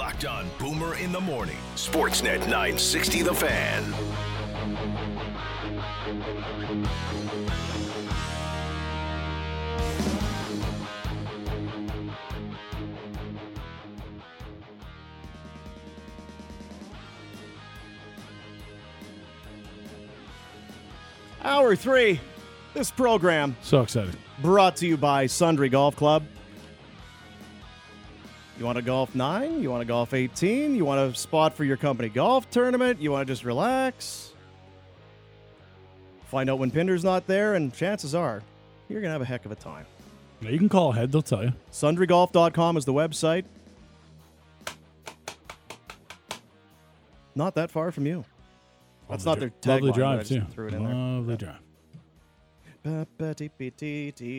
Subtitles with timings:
[0.00, 1.58] Locked on Boomer in the morning.
[1.74, 3.84] Sportsnet 960 The Fan.
[21.42, 22.20] Hour three.
[22.74, 24.16] This program So excited.
[24.40, 26.24] brought to you by Sundre Golf Club.
[28.60, 29.62] You want to golf nine?
[29.62, 30.76] You want to golf 18?
[30.76, 33.00] You want a spot for your company golf tournament?
[33.00, 34.34] You want to just relax?
[36.26, 38.42] Find out when Pinder's not there, and chances are
[38.90, 39.86] you're going to have a heck of a time.
[40.42, 41.54] Yeah, you can call ahead, they'll tell you.
[41.72, 43.46] SundreGolf.com is the website.
[47.34, 48.26] Not that far from you.
[49.08, 50.42] That's not their dri- Lovely tagline, drive, too.
[50.50, 50.94] threw it in there.
[50.94, 51.60] Lovely drive.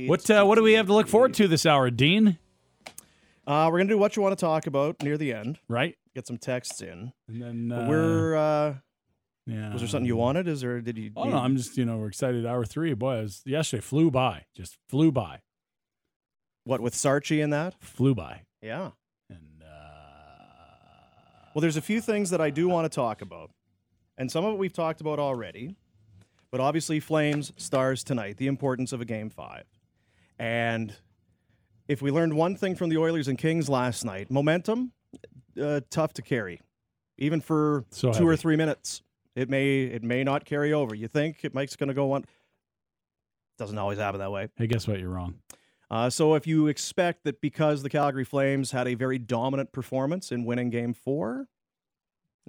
[0.08, 2.38] What, uh, what do we have to look forward to this hour, Dean?
[3.48, 5.60] Uh, we're gonna do what you want to talk about near the end.
[5.68, 5.98] Right?
[6.16, 7.12] Get some texts in.
[7.28, 8.36] And then uh, we're.
[8.36, 8.76] Uh,
[9.48, 9.72] yeah.
[9.74, 10.48] was there something you wanted?
[10.48, 10.80] Is there?
[10.82, 11.12] Did you?
[11.16, 12.46] Oh no, I'm just you know we're excited.
[12.46, 15.40] Hour three, boy, was, yesterday flew by, just flew by,
[16.64, 17.76] what with Sarchi and that?
[17.82, 18.92] flew by, Yeah.
[19.30, 19.68] and uh,
[21.56, 23.50] Well, there's a few things that I do want to talk about,
[24.18, 25.76] and some of it we've talked about already.
[26.52, 28.38] But obviously, Flames stars tonight.
[28.38, 29.64] The importance of a game five,
[30.38, 30.94] and
[31.92, 34.94] if we learned one thing from the Oilers and Kings last night, momentum
[35.62, 36.62] uh, tough to carry,
[37.18, 39.02] even for So two or three minutes.
[39.36, 40.96] It may it may not carry over.
[40.96, 42.24] You think it Mike's going to go one?
[43.58, 44.48] Doesn't always happen that way.
[44.56, 45.00] hey, guess what?
[45.00, 45.36] You're wrong.
[45.90, 50.32] Uh, so if you expect that because the Calgary Flames had a very dominant performance
[50.32, 51.48] in winning Game Four,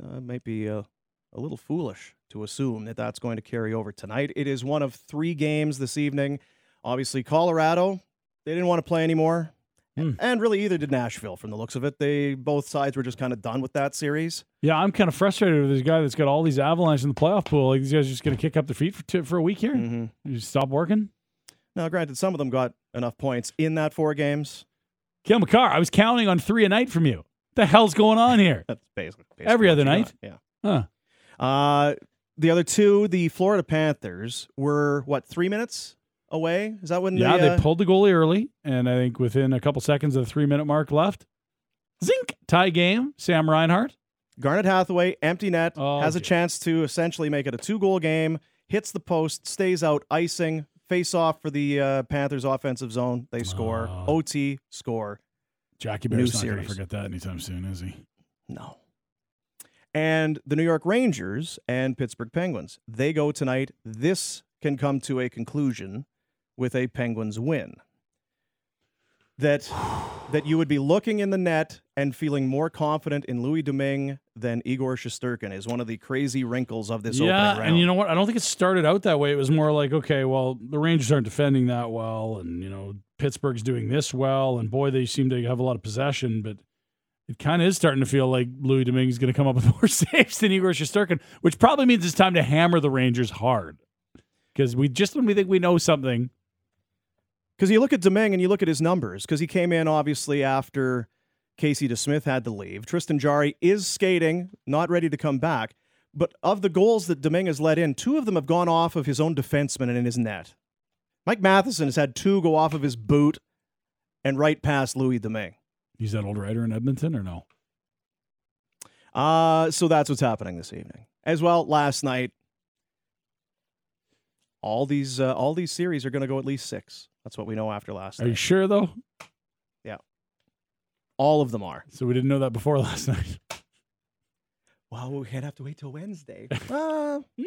[0.01, 0.85] uh, it might be a,
[1.33, 4.33] a little foolish to assume that that's going to carry over tonight.
[4.37, 6.39] It is one of three games this evening.
[6.85, 8.01] Obviously, Colorado
[8.45, 9.53] they didn't want to play anymore,
[9.97, 10.12] Hmm.
[10.19, 11.37] and really either did Nashville.
[11.37, 13.95] From the looks of it, they both sides were just kind of done with that
[13.95, 14.45] series.
[14.62, 17.15] Yeah, I'm kind of frustrated with this guy that's got all these Avalanche in the
[17.15, 17.69] playoff pool.
[17.69, 19.43] Like these guys are just going to kick up their feet for two, for a
[19.43, 19.75] week here.
[19.75, 20.07] Mm-hmm.
[20.25, 21.11] You just stop working.
[21.77, 24.64] Now, granted, some of them got enough points in that four games.
[25.24, 27.19] Cale Makar, I was counting on three a night from you.
[27.19, 27.27] What
[27.57, 28.64] the hell's going on here?
[28.69, 30.13] That's basically, basically Every other night?
[30.23, 30.85] got, Yeah.
[31.39, 31.45] Huh.
[31.45, 31.95] Uh,
[32.39, 35.97] the other two, the Florida Panthers, were what three minutes
[36.33, 36.79] away?
[36.83, 37.17] Is that when?
[37.17, 40.17] Yeah, they, they uh, pulled the goalie early, and I think within a couple seconds
[40.17, 41.27] of the three minute mark left,
[42.05, 43.15] zink tie game.
[43.19, 43.97] Sam Reinhart.
[44.41, 48.39] Garnet Hathaway, empty net, Oh, has a chance to essentially make it a two-goal game.
[48.67, 50.67] Hits the post, stays out, icing.
[50.89, 53.29] Face off for the uh, Panthers offensive zone.
[53.31, 53.89] They score.
[53.91, 54.17] Oh.
[54.17, 55.21] OT score.
[55.79, 57.95] Jackie New Bear's not going to forget that anytime soon, is he?
[58.48, 58.77] No.
[59.95, 62.79] And the New York Rangers and Pittsburgh Penguins.
[62.89, 63.71] They go tonight.
[63.85, 66.07] This can come to a conclusion
[66.62, 67.74] with a Penguins win.
[69.36, 69.68] That
[70.30, 74.18] that you would be looking in the net and feeling more confident in Louis Domingue
[74.36, 77.68] than Igor Shesterkin is one of the crazy wrinkles of this yeah, opening round.
[77.70, 78.08] and you know what?
[78.08, 79.33] I don't think it started out that way.
[79.33, 82.94] It was more like, okay, well, the Rangers aren't defending that well, and you know,
[83.18, 86.58] Pittsburgh's doing this well, and boy, they seem to have a lot of possession, but
[87.29, 89.56] it kind of is starting to feel like Louis Domingue is going to come up
[89.56, 93.30] with more saves than Igor Shesterkin, which probably means it's time to hammer the Rangers
[93.30, 93.79] hard.
[94.55, 96.30] Because we just when we think we know something,
[97.62, 99.86] Because you look at Domingue and you look at his numbers, because he came in
[99.86, 101.06] obviously after
[101.56, 102.86] Casey DeSmith had to leave.
[102.86, 105.77] Tristan Jarry is skating, not ready to come back.
[106.12, 108.96] But of the goals that Domingue has let in, two of them have gone off
[108.96, 110.56] of his own defenseman and in his net.
[111.24, 113.39] Mike Matheson has had two go off of his boot
[114.24, 115.55] and right past Louis Domingue.
[115.96, 117.46] he's that old writer in Edmonton or no?
[119.14, 121.06] Uh, so that's what's happening this evening.
[121.23, 122.33] As well, last night,
[124.62, 127.08] all these uh, all these series are going to go at least six.
[127.25, 128.27] That's what we know after last night.
[128.27, 128.91] Are you sure though?
[129.85, 129.99] Yeah.
[131.17, 131.85] All of them are.
[131.91, 133.38] So we didn't know that before last night.
[134.91, 136.49] Well, we can't have to wait till Wednesday.
[136.53, 137.44] uh, mm,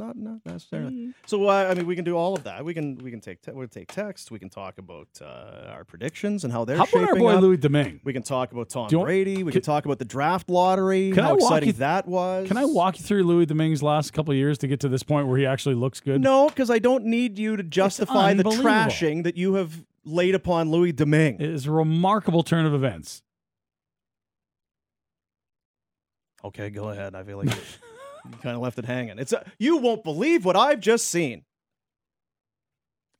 [0.00, 1.12] not not necessarily.
[1.26, 2.64] So uh, I mean, we can do all of that.
[2.64, 4.30] We can we can take te- we'll take text.
[4.30, 7.42] We can talk about uh, our predictions and how they're How about our boy up.
[7.42, 8.00] Louis Domingue?
[8.02, 9.42] We can talk about Tom want- Brady.
[9.44, 11.12] We can, can- talk about the draft lottery.
[11.12, 12.48] Can how I walk exciting you- that was.
[12.48, 15.02] Can I walk you through Louis Domingue's last couple of years to get to this
[15.02, 16.20] point where he actually looks good?
[16.20, 20.70] No, because I don't need you to justify the trashing that you have laid upon
[20.70, 21.36] Louis Domingue.
[21.40, 23.22] It is a remarkable turn of events.
[26.42, 27.14] Okay, go ahead.
[27.14, 27.48] I feel like
[28.24, 29.18] you, kind of left it hanging.
[29.18, 31.44] It's a, you won't believe what I've just seen.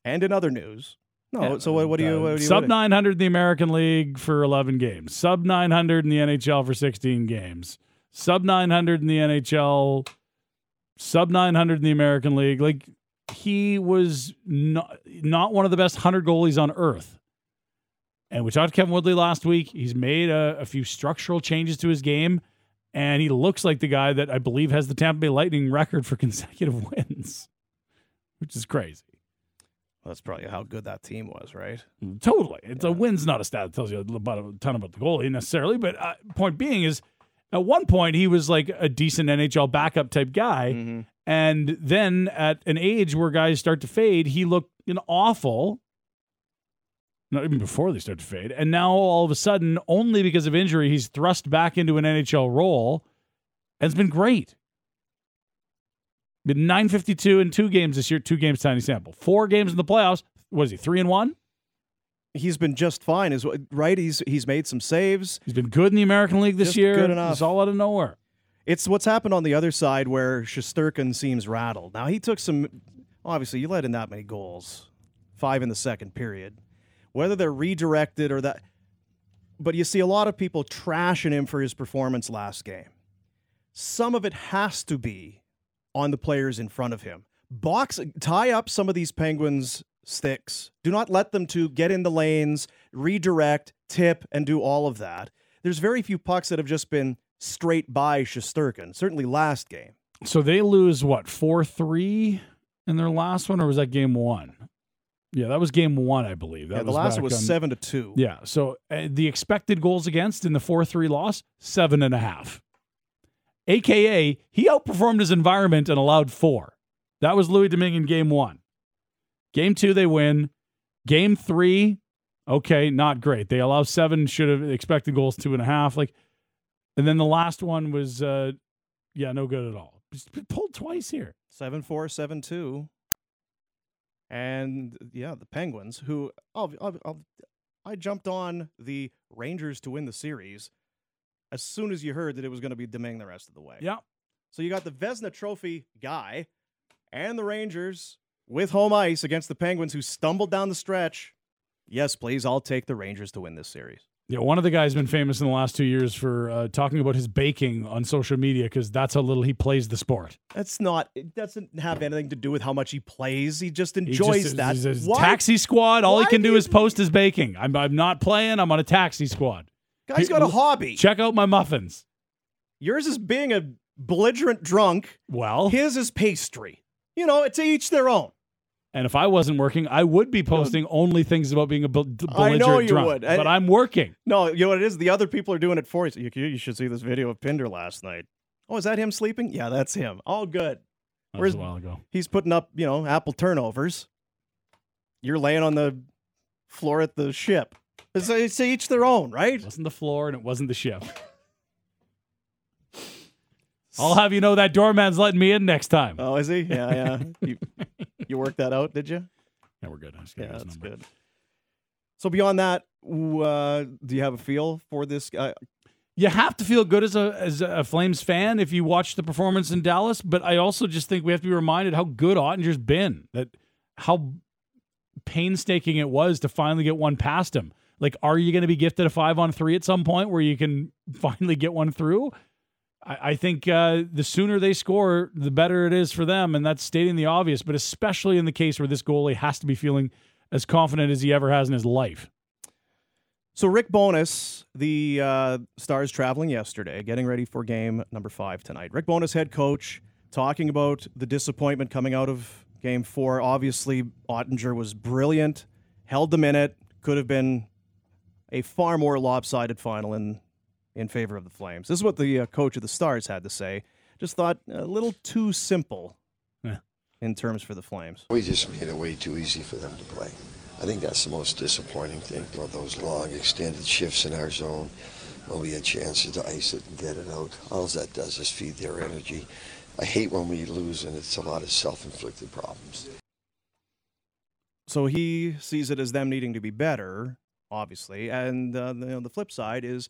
[0.05, 0.97] And in other news,
[1.33, 1.43] no.
[1.43, 2.17] Yeah, so what, what do you?
[2.17, 5.15] uh, What do you sub 900 in the American League for 11 games.
[5.15, 7.79] Sub 900 in the NHL for 16 games.
[8.13, 10.09] Sub 900 in the NHL.
[10.99, 12.61] Sub 900 in the American League.
[12.61, 12.85] Like
[13.33, 17.19] he was not not one of the best 100 goalies on earth.
[18.33, 19.71] And we talked to Kevin Woodley last week.
[19.71, 22.41] He's made a, a few structural changes to his game,
[22.95, 26.07] and he looks like the guy that I believe has the Tampa Bay Lightning record
[26.07, 27.49] for consecutive wins,
[28.39, 29.05] which is crazy.
[30.03, 31.85] Well, that's probably how good that team was, right?
[32.21, 32.61] Totally.
[32.63, 32.91] It's Yeah.
[32.91, 35.77] a win's not a stat that tells you about a ton about the goalie necessarily.
[35.77, 37.03] But uh, point being is,
[37.53, 41.07] at one point he was like a decent NHL backup type guy, Mhm.
[41.27, 45.81] and then at an age where guys start to fade, he looked know, awful.
[47.33, 50.47] Not even before they start to fade, and now all of a sudden, only because
[50.49, 53.05] of injury, he's thrust back into an NHL role,
[53.81, 54.57] and it's been great.
[56.45, 59.13] Been 952 in two games this year, two games tiny sample.
[59.13, 60.23] Four games in the playoffs.
[60.49, 61.37] What is he, three and one?
[62.35, 63.99] He's been just fine, is right?
[63.99, 65.41] He's he's made some saves.
[65.45, 66.95] He's been good in the American League this Just year.
[66.97, 67.33] good enough.
[67.33, 68.19] It's all out of nowhere.
[68.67, 71.93] It's what's happened on the other side where Shesterkin seems rattled.
[71.93, 72.69] Now he took some.
[73.25, 74.91] Obviously, you let in that many goals,
[75.37, 76.59] five in the second period.
[77.13, 78.63] Whether they're redirected or that,
[79.59, 82.89] but you see a lot of people trashing him for his performance last game.
[83.73, 85.43] Some of it has to be
[85.95, 87.25] on the players in front of him.
[87.51, 90.71] Box tie up some of these Penguins sticks.
[90.83, 94.99] Do not let them to get in the lanes, redirect, tip, and do all of
[94.99, 95.31] that.
[95.63, 98.95] There's very few pucks that have just been straight by Shesterkin.
[98.95, 99.93] Certainly last game.
[100.25, 102.41] So they lose what four three
[102.87, 104.69] in their last one, or was that game one?
[105.33, 106.71] Yeah, that was game one, I believe.
[106.71, 108.15] That yeah, the last one was on- seven to two.
[108.17, 112.19] Yeah, so uh, the expected goals against in the four three loss seven and a
[112.19, 112.61] half.
[113.69, 116.75] AKA he outperformed his environment and allowed four.
[117.21, 118.61] That was Louis Domingue in game one.
[119.53, 120.51] Game two they win.
[121.07, 121.99] Game three,
[122.49, 123.49] okay, not great.
[123.49, 124.27] They allow seven.
[124.27, 125.97] Should have expected goals two and a half.
[125.97, 126.13] Like,
[126.97, 128.53] and then the last one was, uh,
[129.15, 130.03] yeah, no good at all.
[130.13, 131.35] Just pulled twice here.
[131.49, 132.89] Seven four, seven two.
[134.31, 137.21] And yeah, the Penguins, who I'll, I'll, I'll,
[137.85, 140.71] I jumped on the Rangers to win the series
[141.53, 143.55] as soon as you heard that it was going to be Domingue the rest of
[143.55, 143.79] the way.
[143.81, 143.97] Yeah,
[144.53, 146.47] So you got the Vezina Trophy guy
[147.13, 148.19] and the Rangers
[148.49, 151.35] with home ice against the Penguins who stumbled down the stretch.
[151.89, 154.03] Yes, please, I'll take the Rangers to win this series.
[154.31, 157.01] Yeah, one of the guys been famous in the last two years for uh, talking
[157.01, 160.39] about his baking on social media because that's how little he plays the sport.
[160.55, 161.11] That's not.
[161.17, 163.59] It doesn't have anything to do with how much he plays.
[163.59, 164.77] He just He enjoys just- that.
[164.77, 166.05] he's taxi squad.
[166.05, 167.57] All he can do do is post his baking.
[167.59, 168.61] I'm, I'm not playing.
[168.61, 169.69] I'm on a taxi squad.
[170.07, 170.95] Guy's got a hobby.
[170.95, 172.07] Check out my muffins.
[172.79, 173.69] Yours is being a
[173.99, 175.19] belligerent drunk.
[175.29, 176.85] Well, His is pastry.
[177.17, 178.31] You know, it's each their own.
[178.95, 182.09] And if I wasn't working, I would be posting only things about being a bel-
[182.31, 183.07] I know belligerent you drunk.
[183.07, 183.25] would.
[183.25, 184.15] I- But I'm working.
[184.27, 184.99] No, you know what it is?
[184.99, 186.31] The other people are doing it for you.
[186.35, 188.27] You, you should see this video of Pinder last night.
[188.69, 189.53] Oh, is that him sleeping?
[189.53, 190.21] Yeah, that's him.
[190.27, 190.79] All good.
[191.33, 192.01] That Where's- was a while ago.
[192.11, 194.09] He's putting up, you know, apple turnovers.
[195.23, 195.97] You're laying on the
[196.69, 197.75] floor at the ship.
[198.15, 199.55] It's, it's each their own, right?
[199.61, 201.05] It wasn't the floor and it wasn't the ship.
[203.99, 206.17] I'll have you know that doorman's letting me in next time.
[206.19, 206.61] Oh, is he?
[206.61, 207.19] Yeah, yeah.
[207.43, 207.59] you,
[208.31, 209.27] you worked that out, did you?
[209.83, 210.15] yeah, we're good.
[210.19, 210.91] I just Yeah, his that's number.
[210.97, 211.05] good.
[212.19, 215.55] So beyond that, uh, do you have a feel for this guy?
[216.17, 219.23] you have to feel good as a as a Flames fan if you watch the
[219.23, 220.21] performance in Dallas.
[220.21, 223.27] But I also just think we have to be reminded how good Oettinger's been.
[223.33, 223.49] That
[223.97, 224.35] how
[225.25, 227.73] painstaking it was to finally get one past him.
[228.01, 230.41] Like, are you going to be gifted a five on three at some point where
[230.41, 232.33] you can finally get one through?
[233.05, 236.65] I, I think uh, the sooner they score, the better it is for them, and
[236.65, 237.63] that's stating the obvious.
[237.63, 240.11] But especially in the case where this goalie has to be feeling
[240.53, 242.31] as confident as he ever has in his life.
[243.55, 248.93] So Rick Bowness, the uh, Stars traveling yesterday, getting ready for game number five tonight.
[248.93, 253.41] Rick Bowness, head coach, talking about the disappointment coming out of game four.
[253.41, 255.67] Obviously, Oettinger was brilliant,
[256.05, 256.77] held the minute.
[257.03, 257.67] Could have been
[258.53, 260.41] a far more lopsided final in
[261.01, 261.89] in favor of the Flames.
[261.89, 263.83] This is what the uh, coach of the Stars had to say.
[264.19, 266.19] Just thought a little too simple
[266.63, 266.79] Yeah.
[267.23, 268.27] in terms for the Flames.
[268.29, 270.29] We just made it way too easy for them to play.
[270.83, 272.45] I think that's the most disappointing thing.
[272.53, 274.91] You know, those long extended shifts in our zone
[275.49, 277.57] when we had chances to ice it and get it out.
[277.71, 279.47] All that does is feed their energy.
[279.99, 283.09] I hate when we lose and it's a lot of self-inflicted problems.
[284.87, 287.37] So he sees it as them needing to be better,
[287.71, 290.09] obviously, and uh, the, you know, the flip side is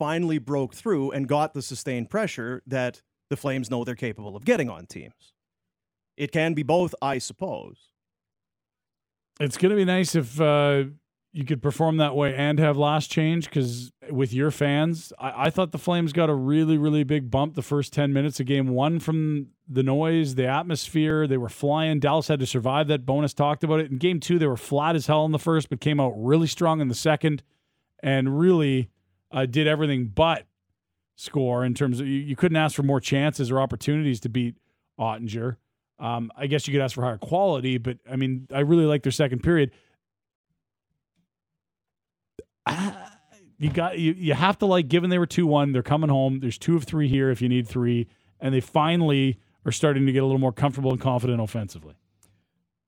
[0.00, 4.46] finally broke through and got the sustained pressure that the Flames know they're capable of
[4.46, 5.34] getting on teams.
[6.16, 7.92] It can be both, I suppose.
[9.38, 10.84] It's going to be nice if uh,
[11.32, 15.50] you could perform that way and have last change because with your fans, I-, I
[15.50, 18.68] thought the Flames got a really, really big bump the first 10 minutes of game
[18.68, 21.26] one from the noise, the atmosphere.
[21.26, 22.00] They were flying.
[22.00, 23.04] Dallas had to survive that.
[23.04, 23.90] Bowness talked about it.
[23.90, 26.46] In game two, they were flat as hell in the first, but came out really
[26.46, 27.42] strong in the second.
[28.02, 28.88] and really
[29.32, 30.46] uh, did everything but
[31.16, 34.56] score in terms of you, you couldn't ask for more chances or opportunities to beat
[34.98, 35.56] Oettinger.
[35.98, 39.02] Um, I guess you could ask for higher quality, but I mean, I really like
[39.02, 39.70] their second period.
[42.66, 43.12] Ah,
[43.58, 46.58] you got you, you have to like given they were 2-1 they're coming home there's
[46.58, 48.06] two of three here if you need three
[48.38, 51.94] and they finally are starting to get a little more comfortable and confident offensively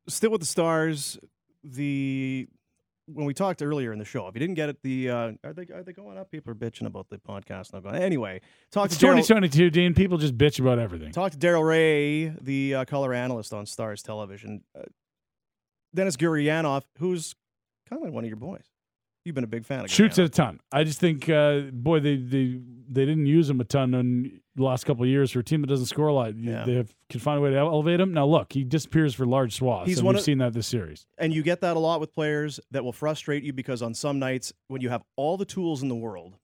[0.09, 1.19] Still with the Stars,
[1.63, 2.49] the
[3.14, 5.52] when we talked earlier in the show, if you didn't get it, the uh, are
[5.52, 6.31] they are they going up?
[6.31, 7.97] People are bitching about the podcast not going.
[7.97, 8.40] Anyway,
[8.71, 9.26] talk it's to Daryl.
[9.26, 13.52] 2022 dean people just bitch about everything Talk to Daryl Reaugh, the uh, color analyst
[13.52, 14.62] on Stars Television.
[14.76, 14.83] Uh,
[15.95, 17.35] Denis Gurianov, who's
[17.88, 18.64] kind of like one of your boys.
[19.25, 22.00] You've been a big fan of shoots it a ton i just think uh, boy
[22.00, 22.59] they, they
[22.90, 25.61] they didn't use him a ton in the last couple of years for a team
[25.62, 26.64] that doesn't score a lot Yeah.
[26.64, 29.54] they have, can find a way to elevate him now look he disappears for large
[29.54, 32.00] swaths He's and we've of- seen that this series And you get that a lot
[32.00, 35.44] with players that will frustrate you because on some nights when you have all the
[35.47, 36.37] tools in the world,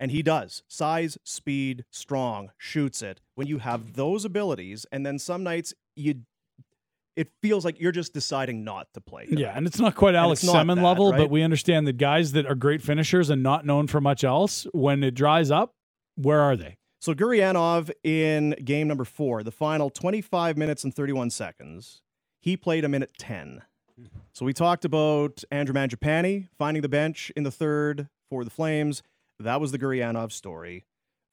[0.00, 3.20] and he does size, speed, strong, shoots it.
[3.36, 6.22] When you have those abilities, and then some nights you,
[7.14, 9.26] it feels like you're just deciding not to play.
[9.26, 9.38] him.
[9.38, 11.18] Yeah, and it's not quite Alex it's not Semin that, level, right?
[11.18, 14.66] but we understand that guys that are great finishers and not known for much else,
[14.72, 15.74] when it dries up,
[16.16, 16.78] where are they?
[17.02, 22.00] So Gurianov in game number four, the final 25 minutes and 31 seconds,
[22.40, 23.62] he played a minute 10.
[24.32, 29.02] So we talked about Andrew Mangiapane finding the bench in the third for the Flames.
[29.40, 30.84] That was the Gurianov story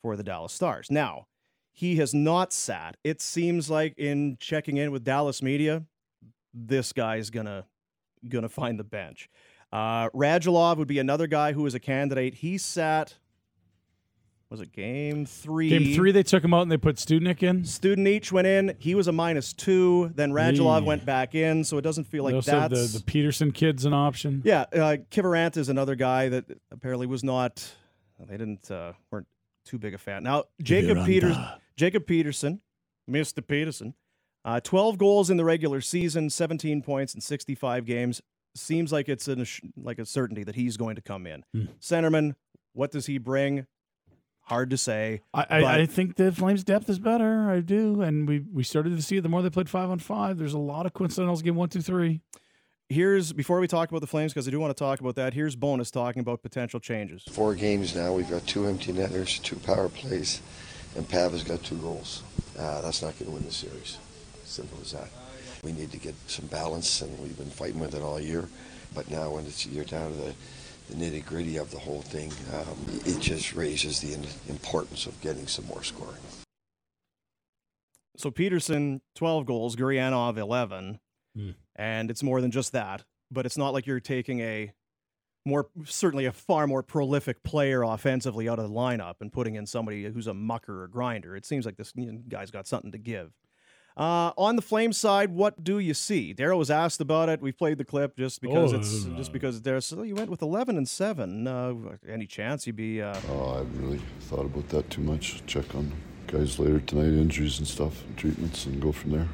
[0.02, 0.90] for the Dallas Stars.
[0.90, 1.28] Now,
[1.72, 2.98] he has not sat.
[3.04, 5.84] It seems like in checking in with Dallas media,
[6.52, 7.66] this guy's gonna
[8.28, 9.30] gonna find the bench.
[9.72, 12.34] Uh, Radulov would be another guy who is a candidate.
[12.34, 13.20] He sat.
[14.50, 15.70] Was it game three?
[15.70, 17.62] Game three, they took him out and they put Studenič in.
[17.62, 18.76] Studenič went in.
[18.80, 20.12] He was a minus two.
[20.16, 23.86] Then Radulov went back in, so it doesn't feel like have the, the Peterson kid's
[23.86, 24.42] an option.
[24.44, 24.62] yeah.
[24.74, 27.76] Uh, Kiviranta is another guy that apparently was not.
[28.28, 29.28] They didn't uh, weren't
[29.66, 30.24] too big a fan.
[30.24, 31.38] Now Jacob Peters,
[31.78, 32.62] Jacob Peterson,
[33.08, 33.94] Mister Peterson,
[34.44, 38.20] uh, twelve goals in the regular season, seventeen points in sixty-five games.
[38.56, 39.46] Seems like it's an,
[39.78, 41.46] like a certainty that he's going to come in.
[41.54, 41.66] Hmm.
[41.80, 42.34] Centerman,
[42.74, 43.68] what does he bring?
[44.50, 45.22] Hard to say.
[45.34, 47.50] I, I, but- I think the Flames' depth is better.
[47.50, 50.00] I do, and we we started to see it the more they played five on
[50.00, 50.38] five.
[50.40, 51.42] There's a lot of coincidentals.
[51.44, 52.22] Game one, two, three.
[52.92, 55.36] Here's before we talk about the Flames because I do want to talk about that.
[55.36, 57.24] Here's Bowness talking about potential changes.
[57.30, 58.12] Four games now.
[58.14, 60.42] We've got two empty netters, two power plays,
[60.96, 62.24] and Pav has got two goals.
[62.58, 64.00] Uh, that's not going to win the series.
[64.44, 65.10] Simple as that.
[65.64, 68.50] We need to get some balance, and we've been fighting with it all year.
[68.96, 70.34] But now, when it's you're down to the,
[70.90, 74.14] the nitty gritty of the whole thing, um, it just raises the
[74.50, 76.22] importance of getting some more scoring.
[78.18, 81.00] So Peterson, 12 goals, Gurianov, 11.
[81.36, 81.52] Hmm.
[81.76, 83.04] And it's more than just that.
[83.32, 84.74] But it's not like you're taking a
[85.46, 89.66] more, certainly a far more prolific player offensively out of the lineup and putting in
[89.66, 91.36] somebody who's a mucker or grinder.
[91.36, 91.94] It seems like this
[92.28, 93.32] guy's got something to give.
[93.98, 96.34] Uh, on the Flames side, what do you see?
[96.34, 97.42] Daryl was asked about it.
[97.42, 99.86] We played the clip just because Oh, it's uh, just because there's.
[99.86, 101.48] So you went with 11 and seven.
[101.48, 101.74] Uh,
[102.08, 103.02] any chance you'd be?
[103.02, 105.44] Uh, Oh, I haven't really thought about that too much.
[105.48, 105.92] Check on
[106.28, 109.28] guys later tonight, injuries and stuff, and treatments, and go from there.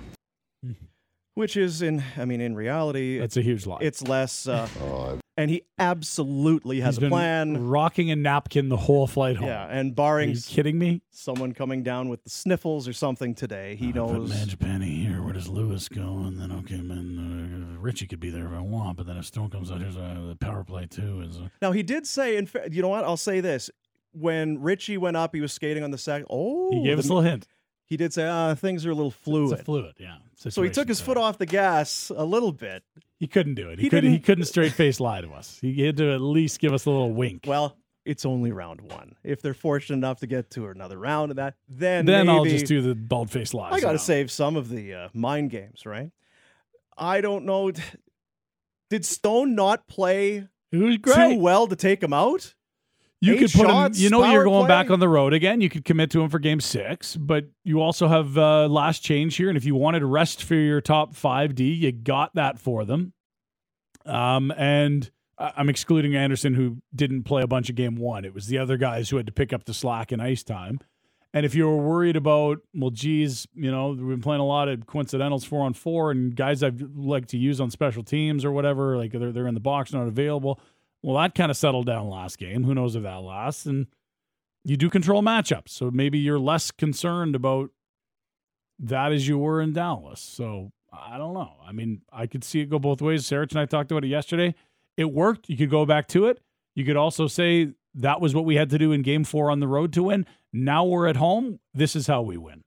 [1.36, 2.04] which is in.
[2.18, 3.78] I mean, in reality, That's a huge lie.
[3.82, 4.48] it's less.
[4.48, 7.68] Uh, Oh, and he absolutely has He's a been plan.
[7.68, 9.48] rocking a napkin the whole flight home.
[9.50, 11.02] Yeah, and Are barring you kidding me?
[11.12, 14.32] someone coming down with the sniffles or something today, he I put knows.
[14.32, 15.22] Mangiapane here.
[15.22, 16.20] Where does Lewis go?
[16.26, 18.96] And then okay, man, uh, Ritchie could be there if I want.
[18.98, 21.22] But then if Stone comes out, here's uh, the power play too.
[21.22, 23.04] Is uh, Now he did say, in fa- you know what?
[23.04, 23.70] I'll say this:
[24.14, 26.28] when Ritchie went up, he was skating on the second.
[26.30, 27.46] Oh, he gave the- us a little hint.
[27.86, 29.60] he did say, uh, things are a little It's fluid.
[29.60, 30.16] a fluid, yeah.
[30.36, 32.84] So he took his foot off the gas a little bit.
[33.20, 33.80] He couldn't do it.
[33.80, 34.12] He, He couldn't.
[34.12, 35.58] He couldn't straight face lie to us.
[35.62, 37.46] He had to at least give us a little wink.
[37.48, 39.16] Well, it's only round one.
[39.24, 42.66] If they're fortunate enough to get to another round of that, then then I'll just
[42.66, 43.74] do the bald face lies.
[43.74, 46.12] I got to save some of the uh, mind games, right?
[46.98, 47.72] I don't know.
[48.90, 52.54] Did Stone not play too well to take him out?
[53.26, 54.04] You could put shots, him.
[54.04, 55.62] You know you're going back on the road again.
[55.62, 59.36] You could commit to him for game six, but you also have uh, last change
[59.36, 59.50] here.
[59.50, 63.14] And if you wanted rest for your top five D, you got that for them.
[64.06, 68.24] Um, and I'm excluding Anderson, who didn't play a bunch of game one.
[68.24, 70.80] It was the other guys who had to pick up the slack in ice time.
[71.34, 74.70] And if you were worried about, well, geez, you know, we've been playing a lot
[74.70, 78.54] of coincidentals four on four and guys I've like to use on special teams or
[78.54, 80.62] whatever, like they're, they're in the box, not available.
[81.06, 82.64] Well, that kind of settled down last game.
[82.64, 83.68] Who knows if that lasts?
[83.68, 83.86] And
[84.64, 85.70] you do control matchups.
[85.70, 87.70] So maybe you're less concerned about
[88.80, 90.20] that as you were in Dallas.
[90.20, 91.58] So I don't know.
[91.64, 93.24] I mean, I could see it go both ways.
[93.24, 94.56] Sarah and I talked about it yesterday.
[94.98, 95.48] It worked.
[95.48, 96.42] You could go back to it.
[96.74, 99.60] You could also say that was what we had to do in game four on
[99.60, 100.26] the road to win.
[100.52, 101.60] Now we're at home.
[101.72, 102.64] This is how we win.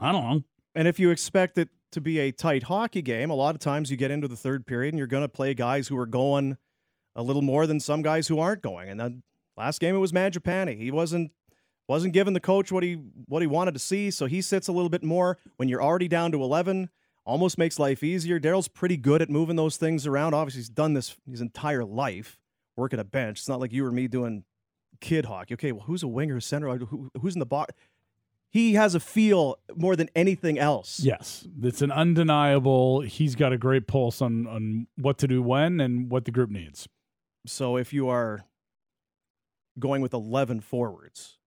[0.00, 0.44] I don't know.
[0.74, 3.90] And if you expect it to be a tight hockey game, a lot of times
[3.90, 6.56] you get into the third period and you're going to play guys who are going
[7.16, 8.88] a little more than some guys who aren't going.
[8.88, 9.22] And then
[9.56, 10.78] last game it was Mangiapane.
[10.78, 11.32] He wasn't
[11.88, 12.94] wasn't giving the coach what he
[13.26, 16.08] what he wanted to see, so he sits a little bit more when you're already
[16.08, 16.90] down to 11.
[17.24, 18.38] Almost makes life easier.
[18.38, 20.32] Daryl's pretty good at moving those things around.
[20.34, 22.38] Obviously, he's done this his entire life,
[22.76, 23.40] working a bench.
[23.40, 24.44] It's not like you or me doing
[25.00, 25.54] kid hockey.
[25.54, 27.74] Okay, well, who's a winger, center, who, who's in the box?
[28.48, 31.00] He has a feel more than anything else.
[31.00, 33.00] Yes, it's an undeniable.
[33.00, 36.50] He's got a great pulse on on what to do when and what the group
[36.50, 36.88] needs.
[37.48, 38.44] So if you are
[39.78, 41.38] going with 11 forwards,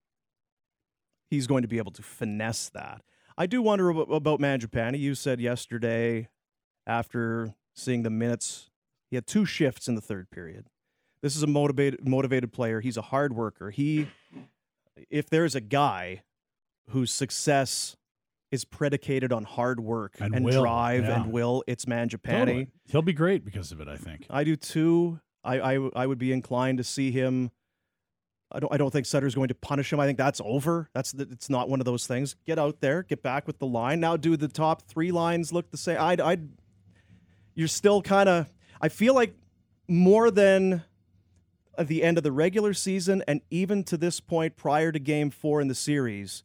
[1.30, 3.02] he's going to be able to finesse that.
[3.38, 5.00] I do wonder about Mangiapane.
[5.00, 6.28] You said yesterday,
[6.86, 8.70] after seeing the minutes,
[9.10, 10.68] he had two shifts in the third period.
[11.22, 12.82] This is a motivated motivated player.
[12.82, 13.72] He's a hard worker.
[13.72, 14.08] He,
[15.10, 16.24] if there's a guy
[16.90, 17.96] whose success
[18.52, 21.22] is predicated on hard work And and, will, drive yeah.
[21.22, 22.40] and will, it's Mangiapane.
[22.40, 22.68] Totally.
[22.88, 23.88] He'll be great because of it.
[23.88, 24.26] I think.
[24.30, 25.20] I do too.
[25.50, 27.52] I, I I would be inclined to see him.
[28.52, 30.00] I don't I don't think Sutter's going to punish him.
[30.00, 30.90] I think that's over.
[30.94, 32.36] That's the, it's not one of those things.
[32.46, 34.00] Get out there, get back with the line.
[34.00, 35.98] Now do the top three lines look the same?
[36.00, 36.50] I'd I'd
[37.56, 38.52] you're still kind of.
[38.82, 39.34] I feel like
[39.88, 40.84] more than
[41.78, 45.30] at the end of the regular season and even to this point prior to Game
[45.32, 46.44] Four in the series,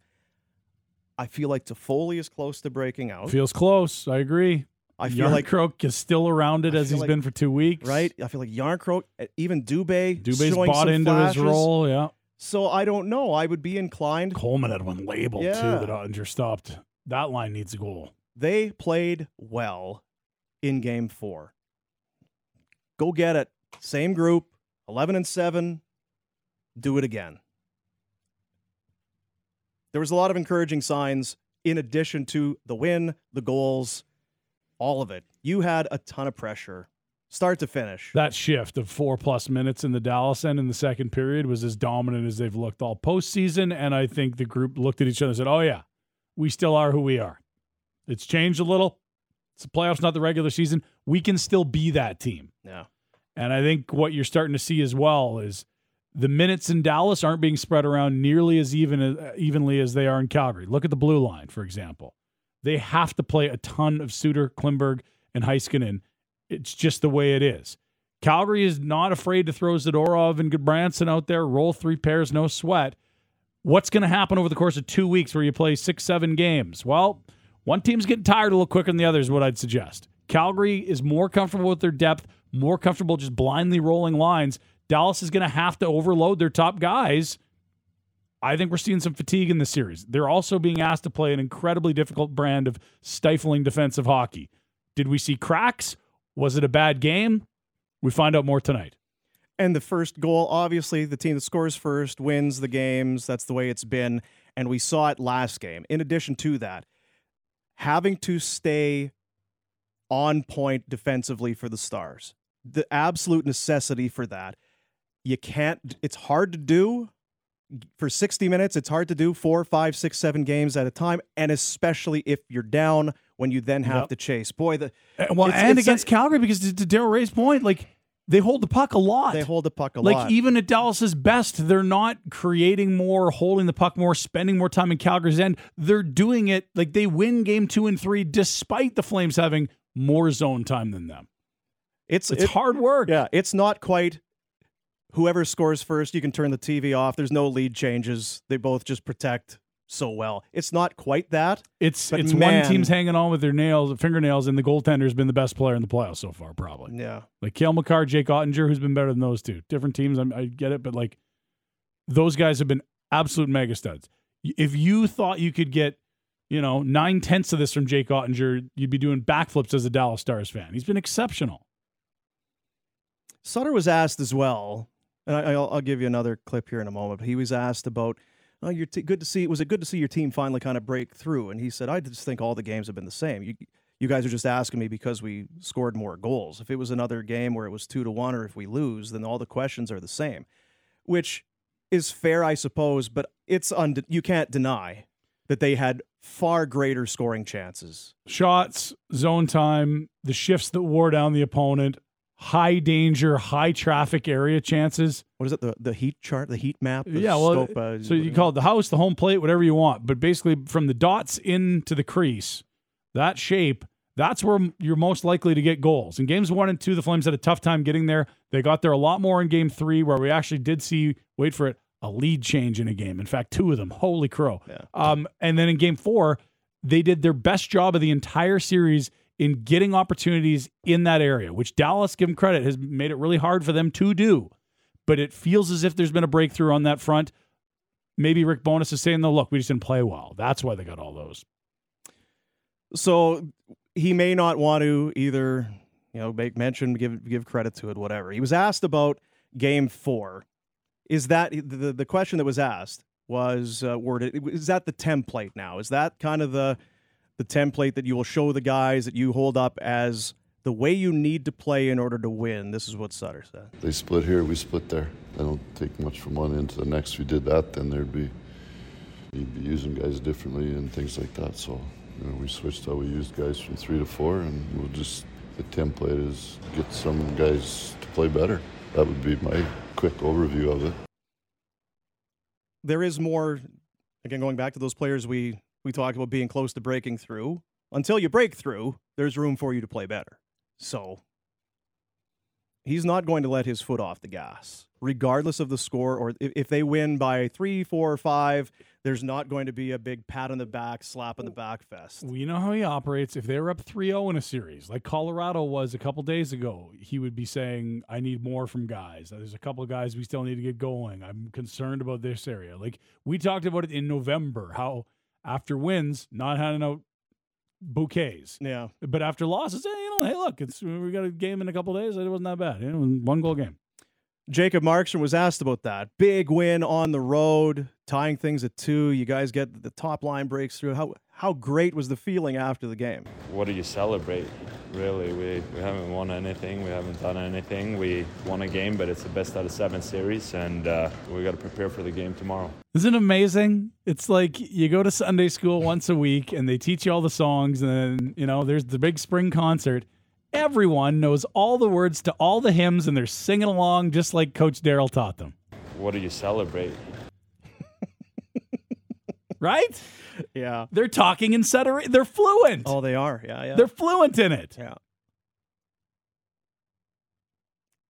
[1.18, 3.30] I feel like Toffoli is close to breaking out.
[3.30, 4.08] Feels close.
[4.08, 4.66] I agree.
[4.98, 7.50] I feel like Jarnkrok is still around it I as he's like- been for two
[7.50, 7.86] weeks.
[7.88, 8.12] right.
[8.22, 9.02] I feel like Jarnkrok,
[9.36, 11.34] even Dubé, Dubé's showing bought into flashes.
[11.34, 11.88] his role.
[11.88, 12.08] Yeah.
[12.38, 13.32] So I don't know.
[13.32, 14.34] I would be inclined.
[14.34, 15.54] Coleman had one labeled Yeah.
[15.60, 16.78] too that Oettinger uh, stopped.
[17.06, 18.12] That line needs a goal.
[18.36, 20.04] They played well
[20.62, 21.54] in game four.
[22.98, 23.50] Go get it.
[23.80, 24.46] Same group,
[24.88, 25.80] 11 and 7.
[26.78, 27.38] Do it again.
[29.92, 34.04] There was a lot of encouraging signs in addition to the win, the goals,
[34.84, 35.24] all of it.
[35.42, 36.88] You had a ton of pressure,
[37.28, 38.12] start to finish.
[38.14, 41.64] That shift of four plus minutes in the Dallas end in the second period was
[41.64, 43.74] as dominant as they've looked all postseason.
[43.74, 45.82] And I think the group looked at each other and said, Oh, yeah,
[46.36, 47.40] we still are who we are.
[48.06, 48.98] It's changed a little.
[49.54, 50.82] It's the playoffs, not the regular season.
[51.06, 52.52] We can still be that team.
[52.64, 52.84] yeah.
[53.36, 55.64] And I think what you're starting to see as well is
[56.14, 60.06] the minutes in Dallas aren't being spread around nearly as even uh, evenly as they
[60.06, 60.66] are in Calgary.
[60.66, 62.14] Look at the blue line, for example.
[62.64, 65.00] They have to play a ton of Suter, Klingberg,
[65.34, 66.00] and Heiskanen.
[66.48, 67.76] It's just the way it is.
[68.22, 72.46] Calgary is not afraid to throw Zadorov and Gudbranson out there, roll three pairs, no
[72.46, 72.96] sweat.
[73.62, 76.34] What's going to happen over the course of two weeks where you play six, seven
[76.34, 76.86] games?
[76.86, 77.22] Well,
[77.64, 80.08] one team's getting tired a little quicker than the other, is what I'd suggest.
[80.28, 84.58] Calgary is more comfortable with their depth, more comfortable just blindly rolling lines.
[84.88, 87.38] Dallas is going to have to overload their top guys.
[88.44, 90.04] I think we're seeing some fatigue in the series.
[90.04, 94.50] They're also being asked to play an incredibly difficult brand of stifling defensive hockey.
[94.94, 95.96] Did we see cracks?
[96.36, 97.46] Was it a bad game?
[98.02, 98.96] We find out more tonight.
[99.58, 103.26] And the first goal, obviously, the team that scores first wins the games.
[103.26, 104.20] That's the way it's been.
[104.54, 105.86] And we saw it last game.
[105.88, 106.84] In addition to that,
[107.76, 109.12] having to stay
[110.10, 114.56] on point defensively for the Stars, the absolute necessity for that.
[115.24, 117.08] You can't, it's hard to do
[117.98, 118.76] for 60 minutes.
[118.76, 121.20] It's hard to do four, five, six, seven games at a time.
[121.36, 124.08] And especially if you're down when you then have Yep.
[124.10, 124.52] to chase.
[124.52, 127.62] Boy, the, Uh, Well, It's- and it's- against Calgary, because to, to Daryl Reaugh's point,
[127.62, 127.86] like
[128.26, 129.34] they hold the puck a lot.
[129.34, 130.22] they hold the puck a like lot.
[130.24, 134.68] Like even at Dallas's best, they're not creating more, holding the puck more, spending more
[134.70, 135.58] time in Calgary's end.
[135.76, 140.30] They're doing it like they win game two and three, despite the Flames having more
[140.30, 141.28] zone time than them.
[142.08, 143.08] it's It's it- hard work.
[143.08, 144.20] Yeah, it's not quite
[145.14, 147.16] whoever scores first, you can turn the TV off.
[147.16, 148.42] There's no lead changes.
[148.48, 150.44] They both just protect so well.
[150.52, 151.62] It's not quite that.
[151.80, 155.26] It's it's man- one team's hanging on with their nails, fingernails, and the goaltender's been
[155.26, 156.98] the best player in the playoffs so far, probably.
[156.98, 157.22] Yeah.
[157.42, 159.62] Like Cale Makar, Jake Oettinger, who's been better than those two.
[159.68, 161.18] Different teams, I'm, I get it, but like
[162.08, 164.08] those guys have been absolute mega studs.
[164.42, 165.98] If you thought you could get,
[166.50, 169.90] you know, nine tenths of this from Jake Oettinger, you'd be doing backflips as a
[169.90, 170.72] Dallas Stars fan.
[170.72, 171.66] He's been exceptional.
[173.42, 174.88] Sutter was asked as well,
[175.26, 177.22] and I, I'll, I'll give you another clip here in a moment.
[177.22, 178.18] He was asked about,
[178.62, 179.46] "Oh, you're t- good to see.
[179.46, 181.88] Was it good to see your team finally kind of break through?" And he said,
[181.88, 183.42] "I just think all the games have been the same.
[183.42, 183.54] You,
[184.00, 186.60] you guys are just asking me because we scored more goals.
[186.60, 189.10] If it was another game where it was two to one, or if we lose,
[189.10, 190.46] then all the questions are the same."
[191.04, 191.44] Which
[191.90, 193.72] is fair, I suppose, but it's
[194.08, 195.04] you can't deny
[195.48, 198.14] that they had far greater scoring chances.
[198.26, 201.98] Shots, zone time, the shifts that wore down the opponent.
[202.44, 205.24] High danger, high traffic area chances.
[205.38, 205.60] What is it?
[205.60, 207.06] The the heat chart, the heat map.
[207.08, 209.62] The yeah, well, scope, uh, so you call it the house, the home plate, whatever
[209.62, 210.06] you want.
[210.06, 212.62] But basically, from the dots into the crease,
[213.14, 213.84] that shape,
[214.16, 216.18] that's where you're most likely to get goals.
[216.18, 218.26] In games one and two, the Flames had a tough time getting there.
[218.52, 221.54] They got there a lot more in game three, where we actually did see, wait
[221.54, 223.18] for it, a lead change in a game.
[223.20, 223.88] In fact, two of them.
[223.88, 224.60] Holy crow.
[224.68, 224.82] Yeah.
[224.92, 226.38] Um, and then in game four,
[226.82, 231.52] they did their best job of the entire series in getting opportunities in that area,
[231.52, 234.50] which Dallas, give them credit, has made it really hard for them to do.
[235.06, 237.32] But it feels as if there's been a breakthrough on that front.
[238.16, 240.34] Maybe Rick Bowness is saying, though, look, we just didn't play well.
[240.36, 241.44] That's why they got all those.
[242.94, 243.48] So
[243.94, 245.68] he may not want to either,
[246.12, 248.30] you know, make mention, give give credit to it, whatever.
[248.30, 249.18] He was asked about
[249.58, 250.46] game four.
[251.10, 254.46] Is that the the question that was asked was uh, worded?
[254.48, 255.80] Is that the template now?
[255.80, 256.78] Is that kind of the
[257.38, 260.92] the template that you will show the guys that you hold up as the way
[260.92, 262.70] you need to play in order to win?
[262.70, 263.68] This is what Sutter said.
[263.80, 265.10] They split here, we split there.
[265.34, 267.14] I don't take much from one end to the next.
[267.14, 268.30] If we did that, then there'd be
[269.32, 271.56] you'd be using guys differently and things like that.
[271.56, 271.80] So
[272.20, 275.26] you know, we switched how we used guys from three to four, and we'll just
[275.56, 278.60] the template is get some guys to play better.
[278.94, 279.64] That would be my
[279.96, 280.94] quick overview of it.
[282.84, 283.60] There is more.
[284.24, 287.62] Again, going back to those players we we talked about being close to breaking through.
[287.92, 290.38] Until you break through, there's room for you to play better.
[290.78, 291.20] So
[292.84, 296.16] he's not going to let his foot off the gas, regardless of the score.
[296.16, 298.72] Or if, they win by three, four, or five,
[299.04, 301.82] there's not going to be a big pat on the back, slap on the back
[301.82, 302.24] fest.
[302.24, 303.36] We know how he operates.
[303.36, 306.52] If they were up 3 0 in a series, like Colorado was a couple days
[306.52, 309.30] ago, he would be saying, I need more from guys.
[309.30, 311.22] There's a couple guys we still need to get going.
[311.22, 312.76] I'm concerned about this area.
[312.76, 315.04] Like we talked about it in November, how
[315.44, 317.00] after wins, not handing out
[317.80, 318.58] bouquets.
[318.60, 318.88] Yeah.
[319.00, 321.72] But after losses, hey, you know, hey, look, it's we got a game in a
[321.72, 322.16] couple days.
[322.16, 322.82] It wasn't that bad.
[322.82, 323.76] You know, one goal game.
[324.50, 326.10] Jacob Markstrom was asked about that.
[326.18, 329.08] Big win on the road, tying things at two.
[329.08, 330.94] You guys get the top line breaks through.
[330.94, 333.24] How how great was the feeling after the game?
[333.50, 334.46] What do you celebrate?
[334.94, 336.84] Really, we, we haven't won anything.
[336.84, 337.98] We haven't done anything.
[337.98, 341.42] We won a game, but it's the best out of seven series, and uh, we
[341.42, 342.70] got to prepare for the game tomorrow.
[342.94, 343.90] Isn't it amazing?
[344.06, 347.20] It's like you go to Sunday school once a week, and they teach you all
[347.20, 350.04] the songs, and then you know there's the big spring concert.
[350.52, 354.54] Everyone knows all the words to all the hymns, and they're singing along just like
[354.54, 355.54] Coach Daryl taught them.
[355.98, 356.92] What do you celebrate?
[359.64, 360.00] Right?
[360.54, 360.86] Yeah.
[360.92, 362.02] They're talking in Sutter.
[362.08, 362.82] They're fluent.
[362.86, 363.42] Oh, they are.
[363.46, 363.74] Yeah, yeah.
[363.76, 364.76] They're fluent in it.
[364.78, 364.94] yeah.